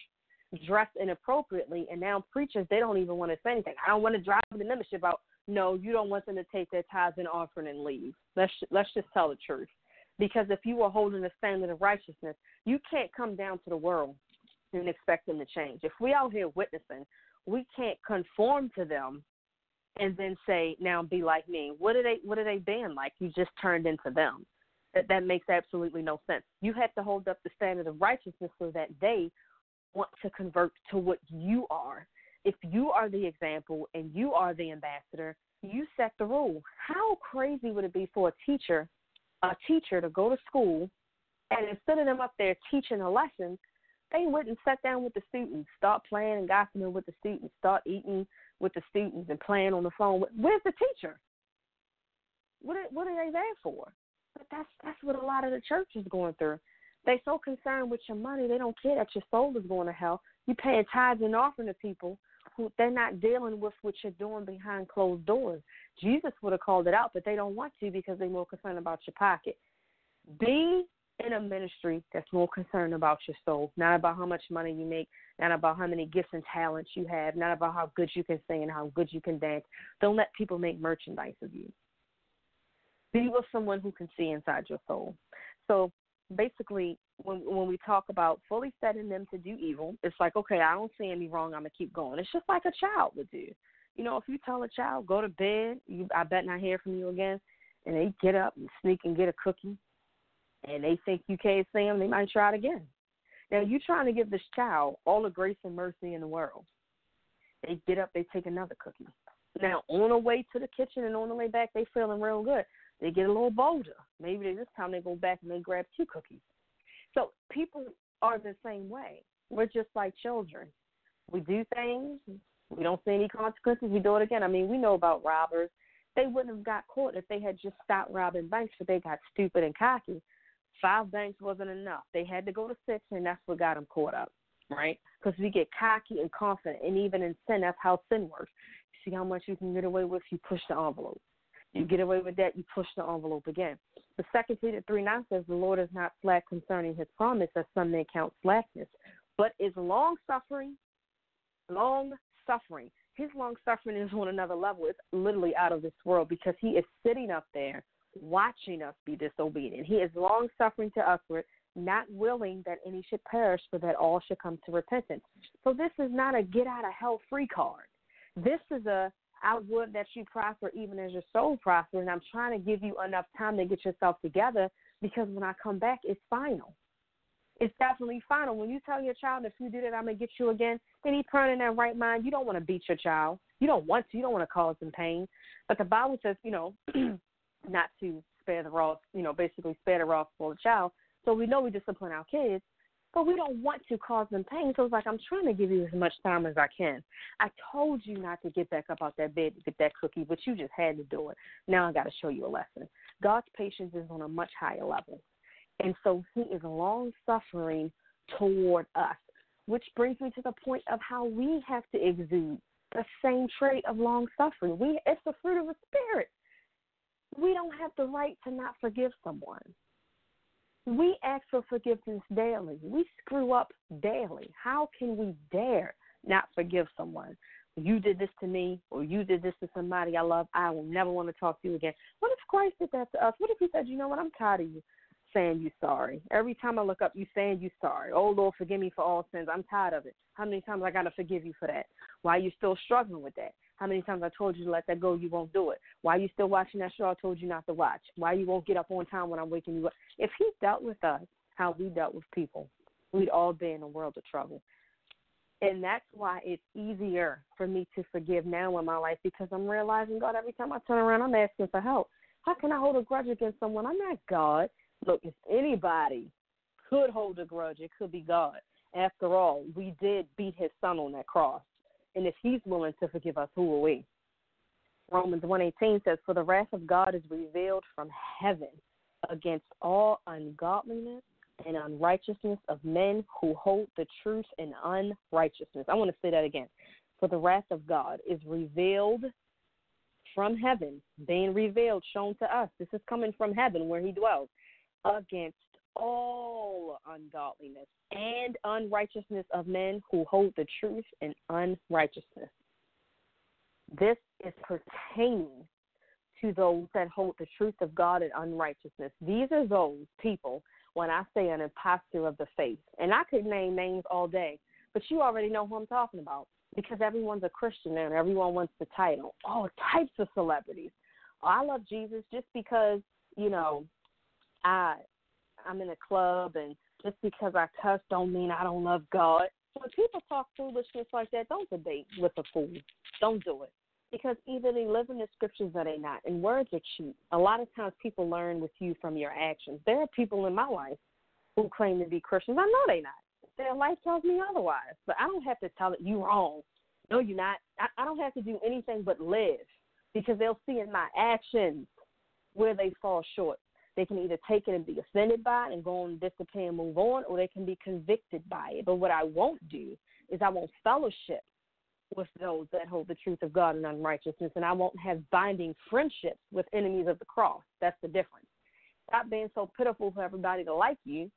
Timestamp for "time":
114.77-114.93, 173.37-173.57, 196.23-196.47, 236.55-236.79, 249.07-249.31, 260.53-260.73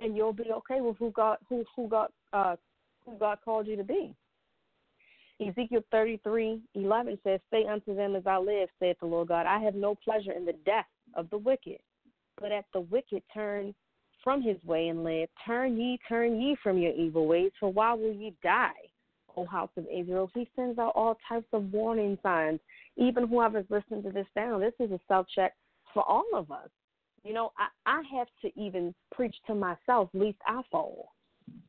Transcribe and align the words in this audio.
and 0.00 0.16
you'll 0.16 0.32
be 0.32 0.50
okay 0.50 0.80
with 0.80 0.96
who 0.98 1.10
God 1.10 1.38
who 1.48 1.64
who 1.74 1.88
God 1.88 2.08
uh, 2.32 2.56
who 3.04 3.16
God 3.18 3.38
called 3.44 3.66
you 3.66 3.76
to 3.76 3.84
be. 3.84 4.14
Ezekiel 5.40 5.82
thirty 5.90 6.20
three 6.22 6.60
eleven 6.74 7.18
says, 7.24 7.40
Say 7.50 7.66
unto 7.66 7.94
them 7.94 8.14
as 8.14 8.26
I 8.26 8.38
live, 8.38 8.68
saith 8.78 8.98
the 9.00 9.06
Lord 9.06 9.28
God, 9.28 9.46
I 9.46 9.58
have 9.60 9.74
no 9.74 9.94
pleasure 9.94 10.32
in 10.32 10.44
the 10.44 10.54
death 10.64 10.86
of 11.14 11.28
the 11.30 11.38
wicked, 11.38 11.78
but 12.40 12.52
at 12.52 12.64
the 12.72 12.80
wicked 12.80 13.22
turn 13.32 13.74
from 14.22 14.42
his 14.42 14.56
way 14.64 14.88
and 14.88 15.04
live. 15.04 15.28
Turn 15.46 15.76
ye, 15.76 15.98
turn 16.08 16.40
ye 16.40 16.56
from 16.62 16.78
your 16.78 16.94
evil 16.94 17.26
ways, 17.26 17.52
for 17.60 17.70
why 17.70 17.92
will 17.92 18.12
ye 18.12 18.34
die, 18.42 18.72
O 19.36 19.44
house 19.44 19.70
of 19.76 19.86
Israel? 19.94 20.30
He 20.34 20.48
sends 20.56 20.78
out 20.78 20.92
all 20.94 21.18
types 21.28 21.46
of 21.52 21.72
warning 21.72 22.18
signs. 22.22 22.60
Even 22.96 23.28
whoever's 23.28 23.66
listening 23.68 24.02
to 24.04 24.10
this 24.10 24.26
now, 24.34 24.58
this 24.58 24.72
is 24.80 24.90
a 24.90 25.00
self 25.06 25.26
check 25.34 25.52
for 25.92 26.02
all 26.08 26.26
of 26.34 26.50
us. 26.50 26.70
You 27.22 27.34
know, 27.34 27.52
I, 27.58 27.68
I 27.98 28.02
have 28.16 28.28
to 28.42 28.60
even 28.60 28.94
preach 29.12 29.36
to 29.46 29.54
myself, 29.54 30.08
least 30.14 30.38
I 30.46 30.62
fall. 30.70 31.12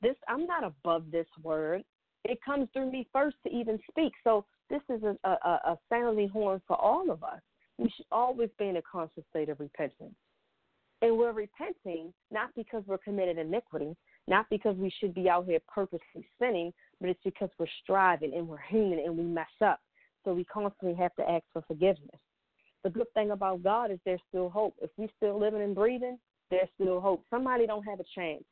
This 0.01 0.15
I'm 0.27 0.45
not 0.45 0.63
above 0.63 1.11
this 1.11 1.27
word. 1.43 1.83
It 2.23 2.39
comes 2.43 2.69
through 2.73 2.91
me 2.91 3.07
first 3.13 3.35
to 3.45 3.53
even 3.53 3.79
speak. 3.89 4.13
So 4.23 4.45
this 4.69 4.81
is 4.89 5.03
a, 5.03 5.15
a, 5.27 5.29
a 5.29 5.77
sounding 5.89 6.29
horn 6.29 6.61
for 6.67 6.75
all 6.75 7.11
of 7.11 7.23
us. 7.23 7.39
We 7.77 7.91
should 7.95 8.05
always 8.11 8.49
be 8.57 8.67
in 8.67 8.77
a 8.77 8.81
conscious 8.81 9.23
state 9.29 9.49
of 9.49 9.59
repentance. 9.59 10.15
And 11.05 11.19
we're 11.19 11.33
repenting 11.33 12.11
not 12.31 12.49
because 12.55 12.81
we're 12.87 12.97
committed 12.97 13.37
iniquity, 13.37 13.95
not 14.27 14.47
because 14.49 14.75
we 14.75 14.91
should 14.99 15.13
be 15.13 15.29
out 15.29 15.45
here 15.45 15.59
purposely 15.71 16.27
sinning, 16.39 16.73
but 16.99 17.11
it's 17.11 17.19
because 17.23 17.49
we're 17.59 17.67
striving 17.83 18.33
and 18.33 18.47
we're 18.47 18.57
human 18.57 18.97
and 18.97 19.15
we 19.15 19.23
mess 19.23 19.45
up. 19.63 19.79
So 20.23 20.33
we 20.33 20.43
constantly 20.45 20.95
have 20.95 21.13
to 21.17 21.29
ask 21.29 21.43
for 21.53 21.61
forgiveness. 21.67 22.09
The 22.83 22.89
good 22.89 23.05
thing 23.13 23.29
about 23.29 23.61
God 23.61 23.91
is 23.91 23.99
there's 24.03 24.19
still 24.29 24.49
hope. 24.49 24.73
If 24.81 24.89
we're 24.97 25.07
still 25.15 25.39
living 25.39 25.61
and 25.61 25.75
breathing, 25.75 26.17
there's 26.49 26.69
still 26.73 26.99
hope. 26.99 27.23
Somebody 27.29 27.67
don't 27.67 27.83
have 27.83 27.99
a 27.99 28.05
chance. 28.15 28.43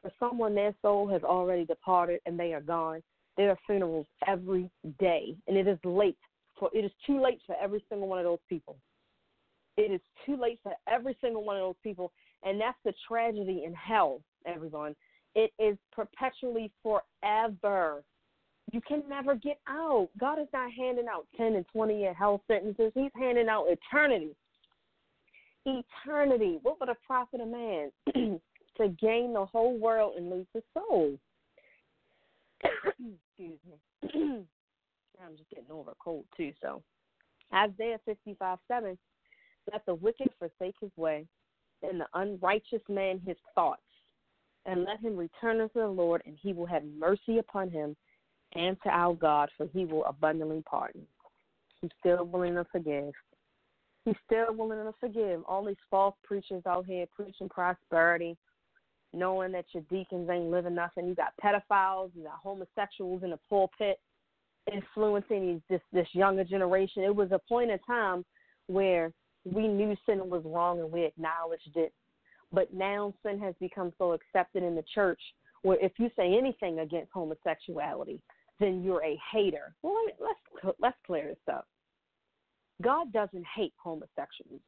For 0.00 0.10
someone, 0.18 0.54
their 0.54 0.74
soul 0.80 1.06
has 1.08 1.22
already 1.22 1.66
departed 1.66 2.20
and 2.24 2.40
they 2.40 2.54
are 2.54 2.62
gone. 2.62 3.02
There 3.36 3.50
are 3.50 3.58
funerals 3.66 4.06
every 4.26 4.70
day, 4.98 5.36
and 5.46 5.54
it 5.54 5.68
is 5.68 5.78
late 5.84 6.16
for 6.60 6.70
it 6.72 6.84
is 6.84 6.92
too 7.06 7.20
late 7.20 7.40
for 7.46 7.56
every 7.60 7.84
single 7.88 8.06
one 8.06 8.18
of 8.18 8.24
those 8.24 8.38
people. 8.48 8.76
It 9.80 9.90
is 9.92 10.00
too 10.26 10.36
late 10.36 10.60
for 10.62 10.74
every 10.86 11.16
single 11.22 11.42
one 11.42 11.56
of 11.56 11.62
those 11.62 11.74
people. 11.82 12.12
And 12.42 12.60
that's 12.60 12.76
the 12.84 12.92
tragedy 13.08 13.62
in 13.64 13.72
hell, 13.72 14.20
everyone. 14.44 14.94
It 15.34 15.52
is 15.58 15.78
perpetually 15.90 16.70
forever. 16.82 18.04
You 18.72 18.82
can 18.86 19.02
never 19.08 19.34
get 19.34 19.58
out. 19.66 20.10
God 20.18 20.38
is 20.38 20.48
not 20.52 20.70
handing 20.70 21.06
out 21.10 21.26
10 21.38 21.54
and 21.54 21.64
20 21.72 21.98
year 21.98 22.12
hell 22.12 22.42
sentences, 22.46 22.92
He's 22.94 23.10
handing 23.18 23.48
out 23.48 23.68
eternity. 23.68 24.36
Eternity. 25.64 26.58
What 26.62 26.78
would 26.80 26.90
a 26.90 26.96
profit 27.06 27.40
a 27.40 27.46
man 27.46 27.90
to 28.76 28.88
gain 29.00 29.32
the 29.32 29.46
whole 29.46 29.78
world 29.78 30.14
and 30.18 30.28
lose 30.28 30.46
his 30.52 30.62
soul? 30.74 31.18
Excuse 32.64 33.58
me. 33.66 34.10
I'm 35.22 35.36
just 35.36 35.48
getting 35.48 35.70
over 35.70 35.92
a 35.92 35.94
cold 36.02 36.24
too. 36.36 36.52
So, 36.60 36.82
Isaiah 37.54 37.98
55 38.04 38.58
7 38.68 38.98
let 39.72 39.84
the 39.86 39.94
wicked 39.94 40.28
forsake 40.38 40.74
his 40.80 40.90
way, 40.96 41.26
and 41.82 42.00
the 42.00 42.06
unrighteous 42.14 42.82
man 42.88 43.20
his 43.26 43.36
thoughts, 43.54 43.82
and 44.66 44.84
let 44.84 45.00
him 45.00 45.16
return 45.16 45.60
unto 45.60 45.80
the 45.80 45.86
Lord, 45.86 46.22
and 46.26 46.36
he 46.40 46.52
will 46.52 46.66
have 46.66 46.82
mercy 46.84 47.38
upon 47.38 47.70
him 47.70 47.96
and 48.54 48.76
to 48.82 48.88
our 48.90 49.14
God, 49.14 49.48
for 49.56 49.66
he 49.72 49.84
will 49.84 50.04
abundantly 50.04 50.62
pardon. 50.68 51.02
He's 51.80 51.90
still 52.00 52.24
willing 52.24 52.54
to 52.54 52.66
forgive. 52.70 53.12
He's 54.04 54.16
still 54.26 54.52
willing 54.54 54.84
to 54.84 54.94
forgive. 54.98 55.42
All 55.46 55.64
these 55.64 55.76
false 55.90 56.16
preachers 56.24 56.62
out 56.66 56.86
here 56.86 57.06
preaching 57.14 57.48
prosperity, 57.48 58.36
knowing 59.12 59.52
that 59.52 59.66
your 59.72 59.84
deacons 59.90 60.28
ain't 60.30 60.50
living 60.50 60.74
nothing. 60.74 61.06
You 61.06 61.14
got 61.14 61.32
pedophiles, 61.42 62.10
you 62.14 62.24
got 62.24 62.38
homosexuals 62.42 63.22
in 63.22 63.30
the 63.30 63.38
pulpit 63.48 63.98
influencing 64.72 65.62
this 65.68 65.80
this 65.92 66.06
younger 66.12 66.44
generation. 66.44 67.02
It 67.02 67.14
was 67.14 67.32
a 67.32 67.38
point 67.38 67.70
in 67.70 67.78
time 67.80 68.24
where 68.66 69.12
we 69.44 69.68
knew 69.68 69.96
sin 70.06 70.28
was 70.28 70.42
wrong 70.44 70.80
and 70.80 70.90
we 70.90 71.04
acknowledged 71.04 71.76
it. 71.76 71.92
But 72.52 72.74
now 72.74 73.14
sin 73.24 73.38
has 73.40 73.54
become 73.60 73.92
so 73.98 74.12
accepted 74.12 74.62
in 74.62 74.74
the 74.74 74.84
church 74.94 75.20
where 75.62 75.78
if 75.80 75.92
you 75.98 76.10
say 76.16 76.36
anything 76.36 76.80
against 76.80 77.12
homosexuality, 77.12 78.20
then 78.58 78.82
you're 78.82 79.04
a 79.04 79.20
hater. 79.32 79.74
Well, 79.82 79.96
let's 80.18 80.76
let's 80.80 80.96
clear 81.06 81.28
this 81.28 81.54
up. 81.54 81.66
God 82.82 83.12
doesn't 83.12 83.44
hate 83.54 83.74
homosexuals. 83.76 84.60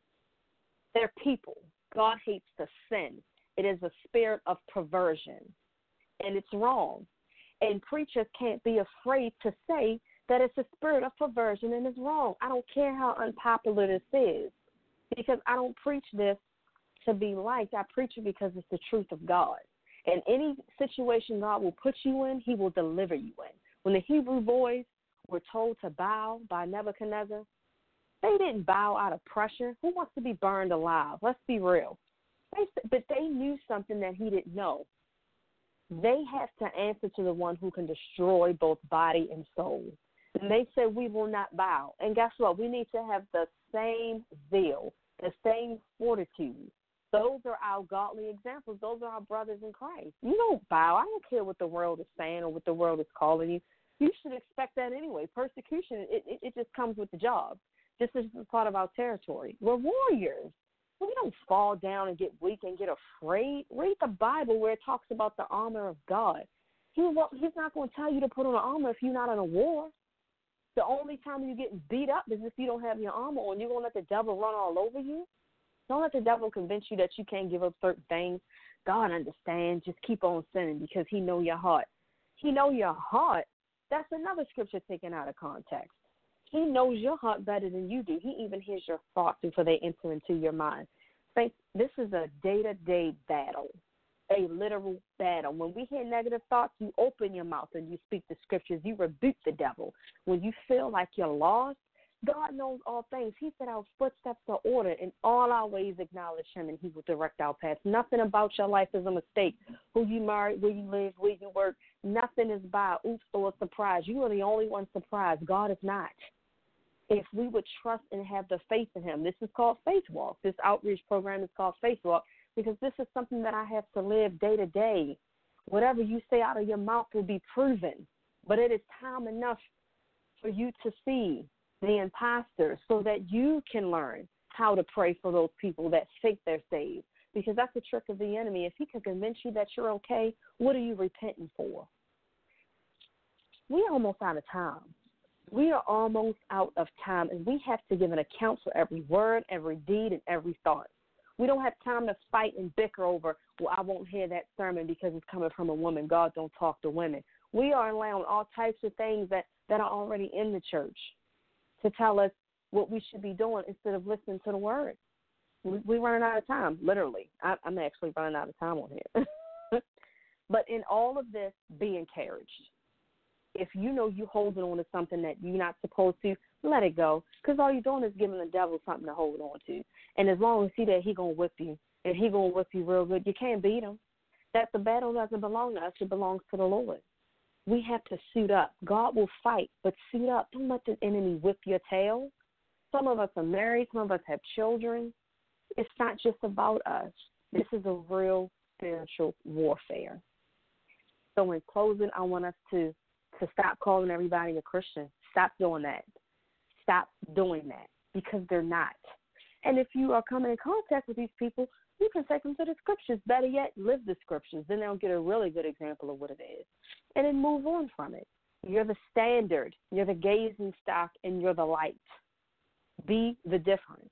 They're 0.94 1.12
people. 1.22 1.56
God 1.94 2.18
hates 2.24 2.46
the 2.58 2.66
sin. 2.88 3.18
It 3.56 3.64
is 3.64 3.82
a 3.82 3.90
spirit 4.06 4.40
of 4.46 4.58
perversion, 4.72 5.40
and 6.20 6.36
it's 6.36 6.52
wrong. 6.52 7.06
And 7.60 7.82
preachers 7.82 8.26
can't 8.38 8.62
be 8.64 8.78
afraid 8.78 9.32
to 9.42 9.52
say 9.68 10.00
that 10.28 10.40
it's 10.40 10.56
a 10.58 10.64
spirit 10.74 11.04
of 11.04 11.16
perversion 11.16 11.74
and 11.74 11.86
it's 11.86 11.98
wrong. 11.98 12.34
I 12.40 12.48
don't 12.48 12.64
care 12.74 12.96
how 12.96 13.14
unpopular 13.20 13.86
this 13.86 14.02
is 14.12 14.50
because 15.16 15.38
I 15.46 15.54
don't 15.54 15.76
preach 15.76 16.04
this 16.12 16.36
to 17.06 17.14
be 17.14 17.34
liked. 17.34 17.74
I 17.74 17.82
preach 17.92 18.14
it 18.16 18.24
because 18.24 18.52
it's 18.56 18.66
the 18.70 18.78
truth 18.90 19.10
of 19.10 19.24
God. 19.26 19.56
And 20.06 20.22
any 20.28 20.56
situation 20.78 21.40
God 21.40 21.62
will 21.62 21.76
put 21.80 21.94
you 22.02 22.24
in, 22.24 22.40
He 22.40 22.54
will 22.54 22.70
deliver 22.70 23.14
you 23.14 23.32
in. 23.38 23.52
When 23.82 23.94
the 23.94 24.00
Hebrew 24.00 24.40
boys 24.40 24.84
were 25.28 25.42
told 25.50 25.76
to 25.80 25.90
bow 25.90 26.40
by 26.48 26.64
Nebuchadnezzar, 26.64 27.42
they 28.22 28.36
didn't 28.38 28.66
bow 28.66 28.96
out 28.96 29.12
of 29.12 29.24
pressure. 29.24 29.74
Who 29.82 29.94
wants 29.94 30.12
to 30.14 30.20
be 30.20 30.32
burned 30.34 30.72
alive? 30.72 31.18
Let's 31.22 31.40
be 31.46 31.58
real. 31.58 31.98
They, 32.54 32.66
but 32.90 33.04
they 33.08 33.26
knew 33.26 33.58
something 33.66 33.98
that 34.00 34.14
he 34.14 34.30
didn't 34.30 34.54
know. 34.54 34.86
They 35.90 36.22
have 36.32 36.48
to 36.60 36.78
answer 36.78 37.08
to 37.16 37.22
the 37.22 37.32
one 37.32 37.56
who 37.56 37.70
can 37.70 37.86
destroy 37.86 38.52
both 38.52 38.78
body 38.90 39.28
and 39.32 39.44
soul. 39.56 39.84
And 40.40 40.50
they 40.50 40.66
said, 40.74 40.94
We 40.94 41.08
will 41.08 41.26
not 41.26 41.54
bow. 41.56 41.94
And 42.00 42.14
guess 42.14 42.30
what? 42.38 42.58
We 42.58 42.68
need 42.68 42.86
to 42.92 43.02
have 43.10 43.24
the 43.32 43.46
same 43.74 44.24
zeal 44.50 44.92
the 45.22 45.32
same 45.44 45.78
fortitude. 45.98 46.70
Those 47.12 47.40
are 47.44 47.58
our 47.64 47.84
godly 47.84 48.28
examples. 48.30 48.78
Those 48.80 49.00
are 49.02 49.08
our 49.08 49.20
brothers 49.20 49.60
in 49.62 49.72
Christ. 49.72 50.12
You 50.22 50.34
don't 50.36 50.66
bow. 50.68 50.96
I 50.96 51.04
don't 51.04 51.28
care 51.28 51.44
what 51.44 51.58
the 51.58 51.66
world 51.66 52.00
is 52.00 52.06
saying 52.18 52.42
or 52.42 52.48
what 52.48 52.64
the 52.64 52.74
world 52.74 53.00
is 53.00 53.06
calling 53.16 53.50
you. 53.50 53.60
You 54.00 54.10
should 54.22 54.32
expect 54.32 54.74
that 54.76 54.92
anyway. 54.92 55.28
Persecution, 55.34 56.06
it, 56.10 56.24
it, 56.26 56.38
it 56.42 56.54
just 56.54 56.72
comes 56.74 56.96
with 56.96 57.10
the 57.10 57.18
job. 57.18 57.58
This 58.00 58.08
is 58.14 58.24
part 58.50 58.66
of 58.66 58.74
our 58.74 58.88
territory. 58.96 59.56
We're 59.60 59.76
warriors. 59.76 60.50
We 61.00 61.12
don't 61.14 61.34
fall 61.46 61.76
down 61.76 62.08
and 62.08 62.18
get 62.18 62.32
weak 62.40 62.60
and 62.62 62.78
get 62.78 62.88
afraid. 62.88 63.66
Read 63.70 63.96
the 64.00 64.08
Bible 64.08 64.58
where 64.58 64.72
it 64.72 64.80
talks 64.84 65.06
about 65.10 65.36
the 65.36 65.44
armor 65.50 65.88
of 65.88 65.96
God. 66.08 66.42
He 66.94 67.02
he's 67.38 67.50
not 67.56 67.74
going 67.74 67.88
to 67.88 67.94
tell 67.94 68.12
you 68.12 68.20
to 68.20 68.28
put 68.28 68.46
on 68.46 68.54
armor 68.54 68.90
if 68.90 68.96
you're 69.02 69.12
not 69.12 69.32
in 69.32 69.38
a 69.38 69.44
war. 69.44 69.88
The 70.76 70.84
only 70.84 71.18
time 71.18 71.44
you're 71.44 71.56
getting 71.56 71.82
beat 71.90 72.08
up 72.08 72.24
is 72.30 72.40
if 72.42 72.52
you 72.56 72.66
don't 72.66 72.82
have 72.82 72.98
your 72.98 73.12
armor 73.12 73.40
on. 73.42 73.60
You're 73.60 73.68
gonna 73.68 73.84
let 73.84 73.94
the 73.94 74.02
devil 74.02 74.38
run 74.38 74.54
all 74.54 74.78
over 74.78 75.00
you. 75.00 75.26
Don't 75.88 76.02
let 76.02 76.12
the 76.12 76.20
devil 76.20 76.50
convince 76.50 76.86
you 76.90 76.96
that 76.96 77.10
you 77.16 77.24
can't 77.24 77.50
give 77.50 77.62
up 77.62 77.74
certain 77.80 78.04
things. 78.08 78.40
God 78.86 79.10
understands. 79.10 79.84
Just 79.84 80.00
keep 80.02 80.24
on 80.24 80.44
sinning 80.52 80.78
because 80.78 81.06
He 81.10 81.20
know 81.20 81.40
your 81.40 81.56
heart. 81.56 81.86
He 82.36 82.50
know 82.50 82.70
your 82.70 82.94
heart. 82.94 83.44
That's 83.90 84.08
another 84.10 84.44
scripture 84.50 84.80
taken 84.88 85.12
out 85.12 85.28
of 85.28 85.36
context. 85.36 85.90
He 86.50 86.60
knows 86.60 86.98
your 86.98 87.16
heart 87.16 87.44
better 87.44 87.68
than 87.70 87.90
you 87.90 88.02
do. 88.02 88.18
He 88.22 88.30
even 88.40 88.60
hears 88.60 88.82
your 88.86 89.00
thoughts 89.14 89.38
before 89.42 89.64
they 89.64 89.78
enter 89.82 90.12
into 90.12 90.34
your 90.34 90.52
mind. 90.52 90.86
Think 91.34 91.52
this 91.74 91.90
is 91.98 92.12
a 92.12 92.28
day 92.42 92.62
to 92.62 92.74
day 92.74 93.14
battle 93.28 93.68
a 94.30 94.46
literal 94.50 94.96
battle. 95.18 95.52
When 95.52 95.72
we 95.74 95.86
hear 95.90 96.04
negative 96.04 96.40
thoughts, 96.48 96.72
you 96.78 96.92
open 96.98 97.34
your 97.34 97.44
mouth 97.44 97.68
and 97.74 97.90
you 97.90 97.98
speak 98.06 98.22
the 98.28 98.36
scriptures. 98.42 98.80
You 98.84 98.96
rebuke 98.96 99.36
the 99.44 99.52
devil. 99.52 99.94
When 100.24 100.42
you 100.42 100.52
feel 100.68 100.90
like 100.90 101.08
you're 101.16 101.26
lost, 101.26 101.78
God 102.24 102.54
knows 102.54 102.78
all 102.86 103.04
things. 103.10 103.32
He 103.40 103.52
said 103.58 103.68
our 103.68 103.84
footsteps 103.98 104.40
are 104.48 104.60
ordered, 104.62 104.98
in 105.00 105.10
all 105.24 105.50
our 105.50 105.66
ways 105.66 105.96
acknowledge 105.98 106.46
Him, 106.54 106.68
and 106.68 106.78
He 106.80 106.88
will 106.94 107.02
direct 107.04 107.40
our 107.40 107.54
paths. 107.54 107.80
Nothing 107.84 108.20
about 108.20 108.52
your 108.56 108.68
life 108.68 108.88
is 108.94 109.06
a 109.06 109.10
mistake. 109.10 109.56
Who 109.94 110.06
you 110.06 110.20
marry, 110.20 110.56
where 110.56 110.70
you 110.70 110.88
live, 110.88 111.14
where 111.18 111.32
you 111.32 111.50
work, 111.54 111.74
nothing 112.04 112.50
is 112.50 112.62
by 112.70 112.96
oops 113.04 113.24
or 113.32 113.48
a 113.48 113.52
surprise. 113.58 114.04
You 114.06 114.22
are 114.22 114.28
the 114.28 114.42
only 114.42 114.68
one 114.68 114.86
surprised. 114.92 115.44
God 115.44 115.72
is 115.72 115.78
not. 115.82 116.10
If 117.08 117.26
we 117.34 117.48
would 117.48 117.64
trust 117.82 118.04
and 118.12 118.24
have 118.24 118.48
the 118.48 118.60
faith 118.68 118.88
in 118.94 119.02
Him, 119.02 119.24
this 119.24 119.34
is 119.42 119.50
called 119.56 119.78
Faith 119.84 120.04
Walk. 120.08 120.38
This 120.44 120.54
outreach 120.62 121.00
program 121.08 121.42
is 121.42 121.50
called 121.56 121.74
Faith 121.80 121.98
Walk 122.04 122.24
because 122.56 122.76
this 122.80 122.92
is 122.98 123.06
something 123.14 123.42
that 123.42 123.54
I 123.54 123.64
have 123.64 123.84
to 123.94 124.00
live 124.00 124.38
day 124.38 124.56
to 124.56 124.66
day. 124.66 125.16
Whatever 125.66 126.02
you 126.02 126.20
say 126.28 126.42
out 126.42 126.60
of 126.60 126.66
your 126.66 126.76
mouth 126.76 127.06
will 127.14 127.22
be 127.22 127.40
proven, 127.52 128.06
but 128.46 128.58
it 128.58 128.72
is 128.72 128.80
time 129.00 129.28
enough 129.28 129.58
for 130.40 130.48
you 130.48 130.70
to 130.82 130.90
see 131.04 131.44
the 131.80 131.98
imposter 131.98 132.78
so 132.88 133.02
that 133.02 133.30
you 133.30 133.62
can 133.70 133.90
learn 133.90 134.28
how 134.48 134.74
to 134.74 134.84
pray 134.84 135.16
for 135.22 135.32
those 135.32 135.50
people 135.60 135.88
that 135.90 136.06
think 136.20 136.38
they're 136.44 136.62
saved. 136.70 137.04
Because 137.34 137.56
that's 137.56 137.72
the 137.72 137.80
trick 137.80 138.04
of 138.10 138.18
the 138.18 138.36
enemy. 138.36 138.66
If 138.66 138.74
he 138.76 138.84
can 138.84 139.00
convince 139.00 139.38
you 139.42 139.52
that 139.52 139.68
you're 139.76 139.90
okay, 139.92 140.34
what 140.58 140.76
are 140.76 140.80
you 140.80 140.94
repenting 140.94 141.48
for? 141.56 141.86
We're 143.70 143.90
almost 143.90 144.20
out 144.20 144.36
of 144.36 144.42
time. 144.52 144.82
We 145.50 145.72
are 145.72 145.82
almost 145.86 146.38
out 146.50 146.72
of 146.76 146.88
time, 147.04 147.30
and 147.30 147.44
we 147.46 147.62
have 147.66 147.80
to 147.88 147.96
give 147.96 148.12
an 148.12 148.18
account 148.18 148.58
for 148.62 148.76
every 148.76 149.00
word, 149.02 149.44
every 149.48 149.76
deed, 149.76 150.12
and 150.12 150.20
every 150.26 150.58
thought. 150.62 150.88
We 151.38 151.46
don't 151.46 151.62
have 151.62 151.74
time 151.82 152.06
to 152.06 152.16
fight 152.30 152.52
and 152.58 152.74
bicker 152.76 153.04
over, 153.04 153.36
well, 153.60 153.74
I 153.76 153.80
won't 153.80 154.08
hear 154.08 154.28
that 154.28 154.44
sermon 154.56 154.86
because 154.86 155.12
it's 155.14 155.26
coming 155.30 155.50
from 155.56 155.70
a 155.70 155.74
woman. 155.74 156.06
God 156.06 156.32
don't 156.34 156.52
talk 156.58 156.80
to 156.82 156.90
women. 156.90 157.22
We 157.52 157.72
are 157.72 157.90
allowing 157.90 158.24
all 158.28 158.48
types 158.54 158.78
of 158.84 158.94
things 158.94 159.28
that, 159.30 159.46
that 159.68 159.80
are 159.80 159.90
already 159.90 160.30
in 160.34 160.52
the 160.52 160.60
church 160.70 160.96
to 161.82 161.90
tell 161.90 162.20
us 162.20 162.30
what 162.70 162.90
we 162.90 163.02
should 163.10 163.22
be 163.22 163.32
doing 163.32 163.64
instead 163.68 163.94
of 163.94 164.06
listening 164.06 164.40
to 164.44 164.52
the 164.52 164.58
word. 164.58 164.96
We, 165.64 165.78
we 165.84 165.98
running 165.98 166.22
out 166.22 166.38
of 166.38 166.46
time, 166.46 166.78
literally. 166.82 167.28
I, 167.42 167.54
I'm 167.64 167.78
actually 167.78 168.12
running 168.16 168.36
out 168.36 168.48
of 168.48 168.58
time 168.58 168.78
on 168.78 168.90
here. 168.90 169.26
but 170.50 170.64
in 170.68 170.82
all 170.90 171.18
of 171.18 171.30
this, 171.32 171.52
be 171.78 171.96
encouraged. 171.96 172.50
If 173.54 173.68
you 173.74 173.92
know 173.92 174.08
you're 174.08 174.26
holding 174.26 174.62
on 174.62 174.78
to 174.78 174.86
something 174.90 175.20
that 175.22 175.36
you're 175.42 175.58
not 175.58 175.76
supposed 175.80 176.16
to, 176.22 176.34
let 176.62 176.82
it 176.82 176.96
go. 176.96 177.22
Because 177.42 177.58
all 177.58 177.72
you're 177.72 177.82
doing 177.82 178.04
is 178.04 178.12
giving 178.18 178.38
the 178.38 178.46
devil 178.46 178.80
something 178.86 179.06
to 179.06 179.14
hold 179.14 179.40
on 179.40 179.58
to. 179.66 179.82
And 180.16 180.28
as 180.28 180.38
long 180.38 180.64
as 180.64 180.70
he 180.76 180.84
that 180.86 181.02
he 181.02 181.12
gonna 181.12 181.32
whip 181.32 181.52
you, 181.58 181.78
and 182.04 182.16
he 182.16 182.28
gonna 182.28 182.48
whip 182.48 182.68
you 182.72 182.84
real 182.84 183.04
good, 183.04 183.26
you 183.26 183.34
can't 183.38 183.62
beat 183.62 183.82
him. 183.82 183.98
That 184.54 184.68
the 184.72 184.78
battle 184.78 185.12
doesn't 185.12 185.40
belong 185.40 185.74
to 185.74 185.80
us; 185.80 185.92
it 186.00 186.08
belongs 186.08 186.42
to 186.50 186.56
the 186.56 186.64
Lord. 186.64 187.00
We 187.66 187.84
have 187.88 188.02
to 188.04 188.18
suit 188.32 188.50
up. 188.50 188.74
God 188.84 189.14
will 189.14 189.28
fight, 189.42 189.70
but 189.84 189.94
suit 190.10 190.28
up. 190.28 190.48
Don't 190.52 190.68
let 190.68 190.84
the 190.84 190.96
enemy 191.02 191.36
whip 191.36 191.58
your 191.64 191.78
tail. 191.88 192.30
Some 192.90 193.06
of 193.06 193.18
us 193.18 193.30
are 193.36 193.42
married. 193.42 193.88
Some 193.92 194.02
of 194.02 194.10
us 194.10 194.20
have 194.26 194.40
children. 194.56 195.12
It's 195.76 195.90
not 195.98 196.16
just 196.22 196.38
about 196.42 196.82
us. 196.86 197.12
This 197.52 197.66
is 197.72 197.84
a 197.86 198.02
real 198.08 198.50
spiritual 198.76 199.34
warfare. 199.44 200.20
So, 201.34 201.52
in 201.52 201.62
closing, 201.66 202.10
I 202.16 202.22
want 202.22 202.44
us 202.44 202.54
to 202.72 202.94
to 203.42 203.48
stop 203.52 203.78
calling 203.80 204.10
everybody 204.10 204.56
a 204.56 204.62
Christian. 204.62 205.08
Stop 205.32 205.52
doing 205.58 205.82
that. 205.82 206.04
Stop 206.82 207.08
doing 207.34 207.68
that 207.68 207.88
because 208.14 208.42
they're 208.48 208.62
not. 208.62 208.94
And 209.64 209.78
if 209.78 209.88
you 209.94 210.12
are 210.12 210.22
coming 210.28 210.52
in 210.52 210.56
contact 210.62 211.08
with 211.08 211.16
these 211.16 211.28
people, 211.38 211.68
you 212.00 212.08
can 212.12 212.24
take 212.24 212.42
them 212.42 212.54
to 212.56 212.64
the 212.64 212.74
scriptures. 212.78 213.20
Better 213.26 213.46
yet, 213.46 213.72
live 213.76 214.00
the 214.06 214.16
scriptures. 214.22 214.64
Then 214.68 214.80
they'll 214.80 214.96
get 214.96 215.10
a 215.10 215.20
really 215.20 215.50
good 215.50 215.66
example 215.66 216.10
of 216.10 216.20
what 216.20 216.30
it 216.30 216.38
is. 216.40 216.64
And 217.16 217.26
then 217.26 217.40
move 217.40 217.66
on 217.66 217.90
from 217.96 218.14
it. 218.14 218.26
You're 218.66 218.84
the 218.84 218.96
standard, 219.10 219.74
you're 219.90 220.06
the 220.06 220.14
gazing 220.14 220.72
stock, 220.82 221.10
and 221.24 221.42
you're 221.42 221.54
the 221.54 221.64
light. 221.64 221.96
Be 223.06 223.36
the 223.44 223.58
difference. 223.58 224.08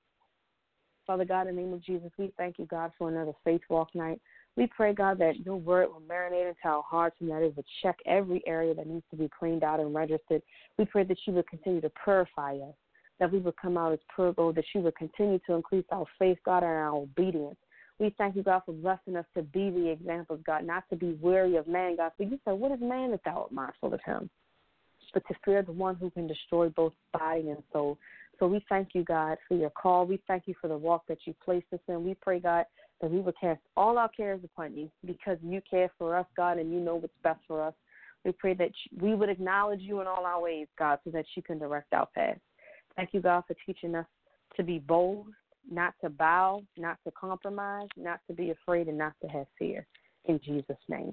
Father 1.06 1.24
God, 1.24 1.46
in 1.46 1.54
the 1.54 1.62
name 1.62 1.72
of 1.72 1.82
Jesus, 1.84 2.10
we 2.18 2.32
thank 2.36 2.58
you, 2.58 2.66
God, 2.66 2.90
for 2.98 3.08
another 3.08 3.32
faith 3.44 3.60
walk 3.68 3.94
night. 3.94 4.20
We 4.56 4.66
pray, 4.66 4.92
God, 4.92 5.18
that 5.18 5.40
your 5.44 5.56
word 5.56 5.88
will 5.92 6.02
marinate 6.02 6.48
into 6.48 6.64
our 6.64 6.82
hearts 6.82 7.16
and 7.20 7.30
that 7.30 7.42
it 7.42 7.56
would 7.56 7.64
check 7.82 7.96
every 8.06 8.42
area 8.46 8.74
that 8.74 8.86
needs 8.86 9.04
to 9.10 9.16
be 9.16 9.30
cleaned 9.38 9.62
out 9.62 9.80
and 9.80 9.94
registered. 9.94 10.42
We 10.76 10.84
pray 10.84 11.04
that 11.04 11.18
you 11.26 11.32
would 11.34 11.48
continue 11.48 11.80
to 11.80 11.90
purify 12.04 12.56
us, 12.56 12.74
that 13.20 13.30
we 13.30 13.38
would 13.38 13.56
come 13.56 13.78
out 13.78 13.92
as 13.92 14.00
pure 14.14 14.32
gold, 14.32 14.56
that 14.56 14.64
you 14.74 14.80
would 14.82 14.96
continue 14.96 15.38
to 15.46 15.54
increase 15.54 15.84
our 15.92 16.04
faith, 16.18 16.38
God, 16.44 16.62
and 16.62 16.72
our 16.72 16.94
obedience. 16.94 17.56
We 18.00 18.14
thank 18.16 18.34
you, 18.34 18.42
God, 18.42 18.62
for 18.64 18.72
blessing 18.72 19.16
us 19.16 19.26
to 19.36 19.42
be 19.42 19.70
the 19.70 19.90
examples, 19.90 20.40
God, 20.44 20.64
not 20.64 20.84
to 20.90 20.96
be 20.96 21.18
weary 21.20 21.56
of 21.56 21.68
man, 21.68 21.96
God. 21.96 22.12
For 22.16 22.22
you 22.24 22.40
said, 22.44 22.52
What 22.52 22.72
is 22.72 22.80
man 22.80 23.10
that 23.12 23.20
thou 23.24 23.42
art 23.42 23.52
mindful 23.52 23.92
of 23.92 24.00
him? 24.04 24.30
But 25.12 25.22
to 25.28 25.34
fear 25.44 25.62
the 25.62 25.72
one 25.72 25.96
who 25.96 26.08
can 26.10 26.26
destroy 26.26 26.68
both 26.70 26.92
body 27.12 27.50
and 27.50 27.62
soul. 27.72 27.98
So 28.38 28.46
we 28.46 28.64
thank 28.68 28.90
you, 28.94 29.04
God, 29.04 29.36
for 29.46 29.56
your 29.56 29.70
call. 29.70 30.06
We 30.06 30.20
thank 30.26 30.44
you 30.46 30.54
for 30.60 30.68
the 30.68 30.76
walk 30.76 31.04
that 31.08 31.18
you 31.26 31.34
placed 31.44 31.66
us 31.72 31.80
in. 31.88 32.04
We 32.04 32.14
pray, 32.14 32.40
God, 32.40 32.64
that 33.00 33.10
we 33.10 33.20
would 33.20 33.34
cast 33.40 33.60
all 33.76 33.98
our 33.98 34.08
cares 34.08 34.40
upon 34.44 34.76
you 34.76 34.90
because 35.04 35.38
you 35.42 35.60
care 35.68 35.90
for 35.98 36.16
us, 36.16 36.26
God, 36.36 36.58
and 36.58 36.72
you 36.72 36.80
know 36.80 36.96
what's 36.96 37.12
best 37.22 37.40
for 37.46 37.62
us. 37.62 37.74
We 38.24 38.32
pray 38.32 38.54
that 38.54 38.70
we 39.00 39.14
would 39.14 39.30
acknowledge 39.30 39.80
you 39.80 40.00
in 40.00 40.06
all 40.06 40.26
our 40.26 40.40
ways, 40.40 40.66
God, 40.78 40.98
so 41.04 41.10
that 41.10 41.24
you 41.34 41.42
can 41.42 41.58
direct 41.58 41.92
our 41.92 42.06
path. 42.14 42.36
Thank 42.96 43.10
you, 43.12 43.20
God, 43.20 43.44
for 43.46 43.56
teaching 43.64 43.94
us 43.94 44.06
to 44.56 44.62
be 44.62 44.78
bold, 44.78 45.28
not 45.70 45.94
to 46.02 46.10
bow, 46.10 46.62
not 46.76 46.98
to 47.04 47.12
compromise, 47.12 47.88
not 47.96 48.20
to 48.26 48.34
be 48.34 48.50
afraid, 48.50 48.88
and 48.88 48.98
not 48.98 49.14
to 49.22 49.28
have 49.28 49.46
fear. 49.58 49.86
In 50.26 50.38
Jesus' 50.44 50.76
name. 50.88 51.10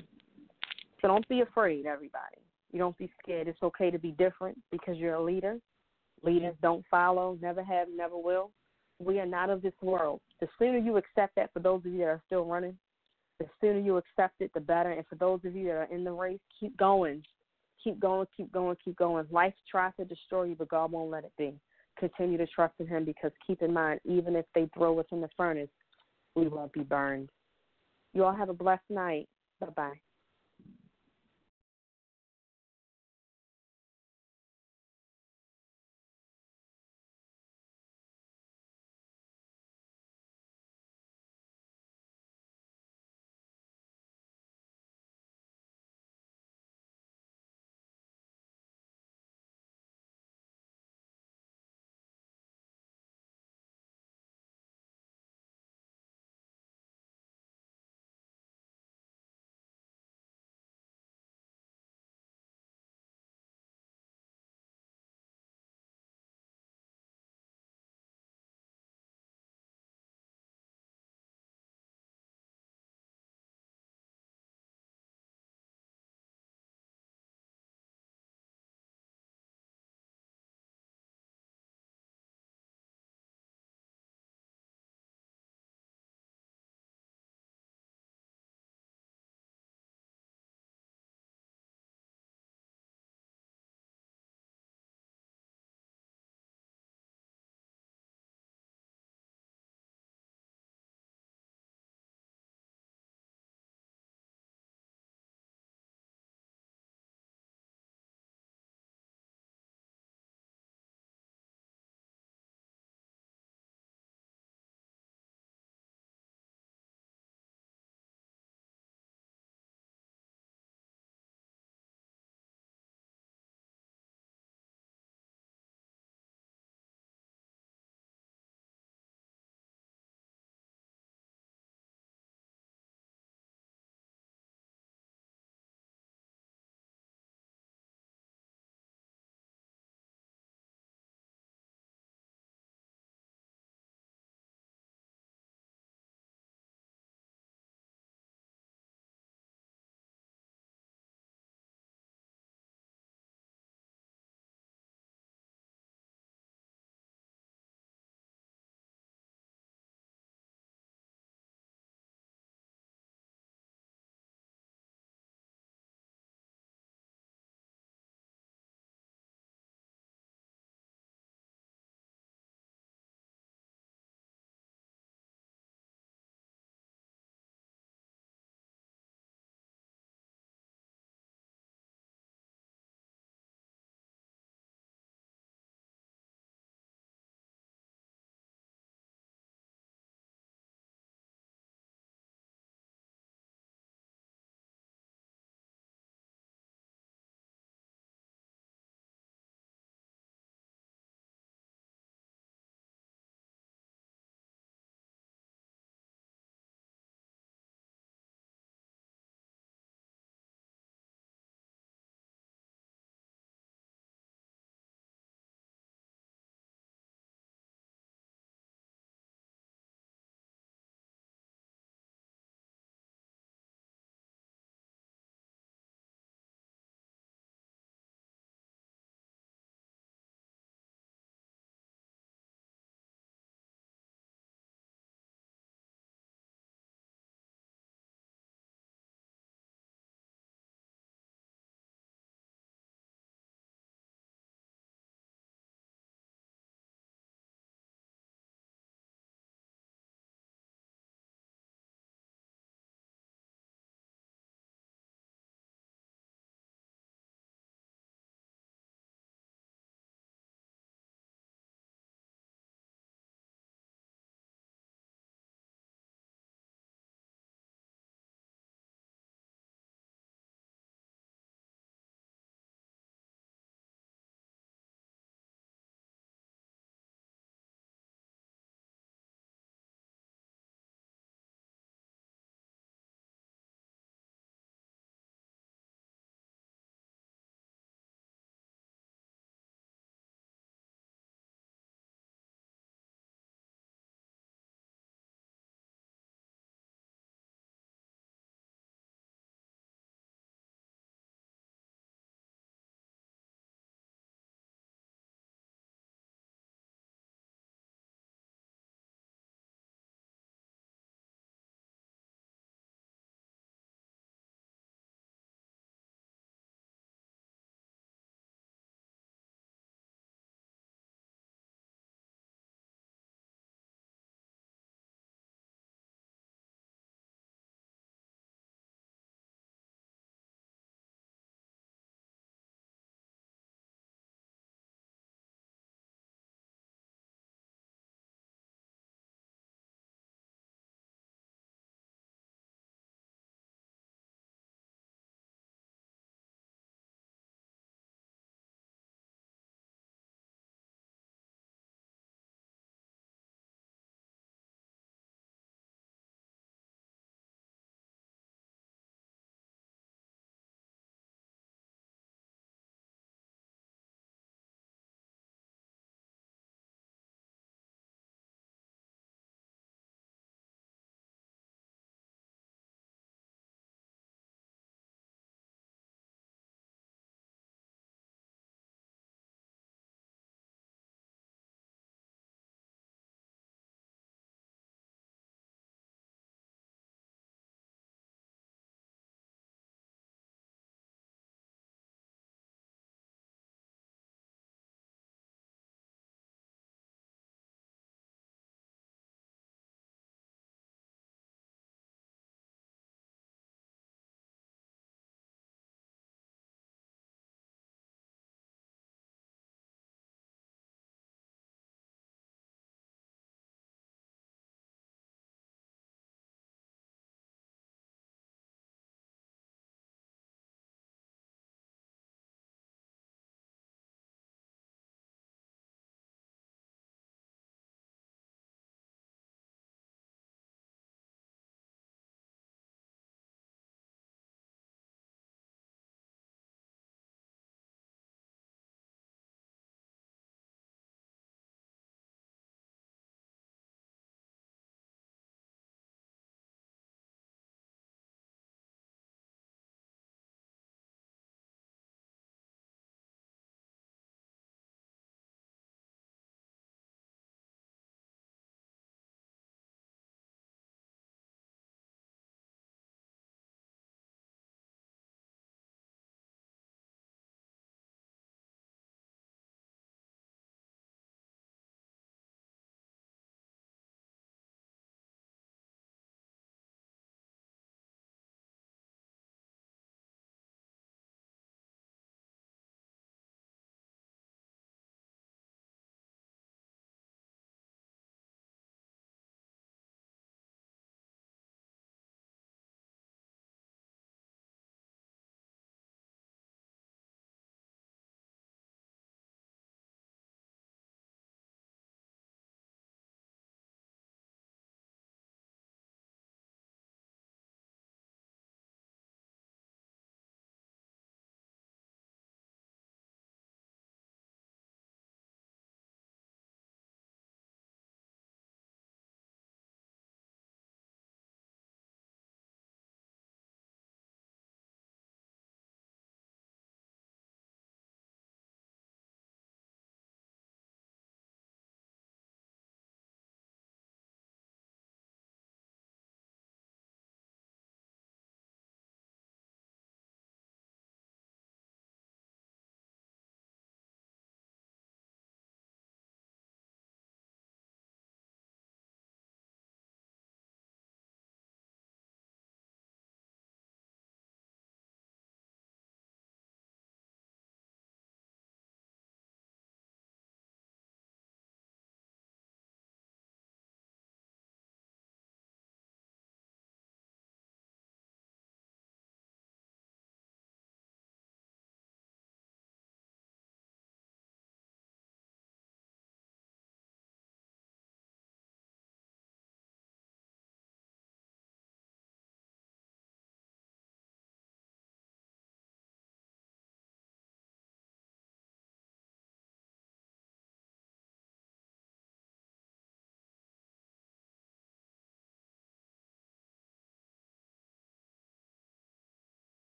So 1.01 1.07
don't 1.07 1.27
be 1.29 1.41
afraid, 1.41 1.85
everybody. 1.85 2.41
You 2.73 2.79
don't 2.79 2.97
be 2.97 3.09
scared. 3.23 3.47
It's 3.47 3.63
okay 3.63 3.89
to 3.89 3.99
be 3.99 4.11
different 4.11 4.57
because 4.71 4.97
you're 4.97 5.15
a 5.15 5.23
leader. 5.23 5.57
Leaders 6.23 6.55
don't 6.61 6.83
follow, 6.91 7.37
never 7.41 7.63
have, 7.63 7.87
never 7.95 8.17
will. 8.17 8.51
We 8.99 9.19
are 9.19 9.25
not 9.25 9.49
of 9.49 9.61
this 9.61 9.73
world. 9.81 10.21
The 10.39 10.47
sooner 10.57 10.77
you 10.77 10.97
accept 10.97 11.35
that, 11.35 11.53
for 11.53 11.59
those 11.59 11.81
of 11.85 11.91
you 11.91 11.99
that 11.99 12.05
are 12.05 12.21
still 12.25 12.45
running, 12.45 12.77
the 13.39 13.45
sooner 13.61 13.79
you 13.79 13.97
accept 13.97 14.41
it, 14.41 14.51
the 14.53 14.59
better. 14.59 14.91
And 14.91 15.05
for 15.07 15.15
those 15.15 15.39
of 15.45 15.55
you 15.55 15.65
that 15.65 15.75
are 15.75 15.87
in 15.91 16.03
the 16.03 16.11
race, 16.11 16.39
keep 16.59 16.75
going. 16.77 17.23
Keep 17.83 17.99
going, 17.99 18.25
keep 18.35 18.51
going, 18.51 18.75
keep 18.83 18.97
going. 18.97 19.25
Life 19.29 19.53
tries 19.69 19.93
to 19.99 20.05
destroy 20.05 20.43
you, 20.45 20.55
but 20.55 20.69
God 20.69 20.91
won't 20.91 21.11
let 21.11 21.23
it 21.23 21.31
be 21.37 21.59
continue 21.97 22.37
to 22.37 22.47
trust 22.47 22.73
in 22.79 22.87
Him 22.87 23.05
because 23.05 23.31
keep 23.45 23.61
in 23.61 23.73
mind, 23.73 23.99
even 24.05 24.35
if 24.35 24.45
they 24.55 24.69
throw 24.73 24.99
us 24.99 25.05
in 25.11 25.21
the 25.21 25.29
furnace, 25.35 25.69
we 26.35 26.47
won't 26.47 26.73
be 26.73 26.81
burned. 26.81 27.29
You 28.13 28.23
all 28.23 28.35
have 28.35 28.49
a 28.49 28.53
blessed 28.53 28.89
night. 28.89 29.27
Bye 29.59 29.67
bye. 29.75 29.99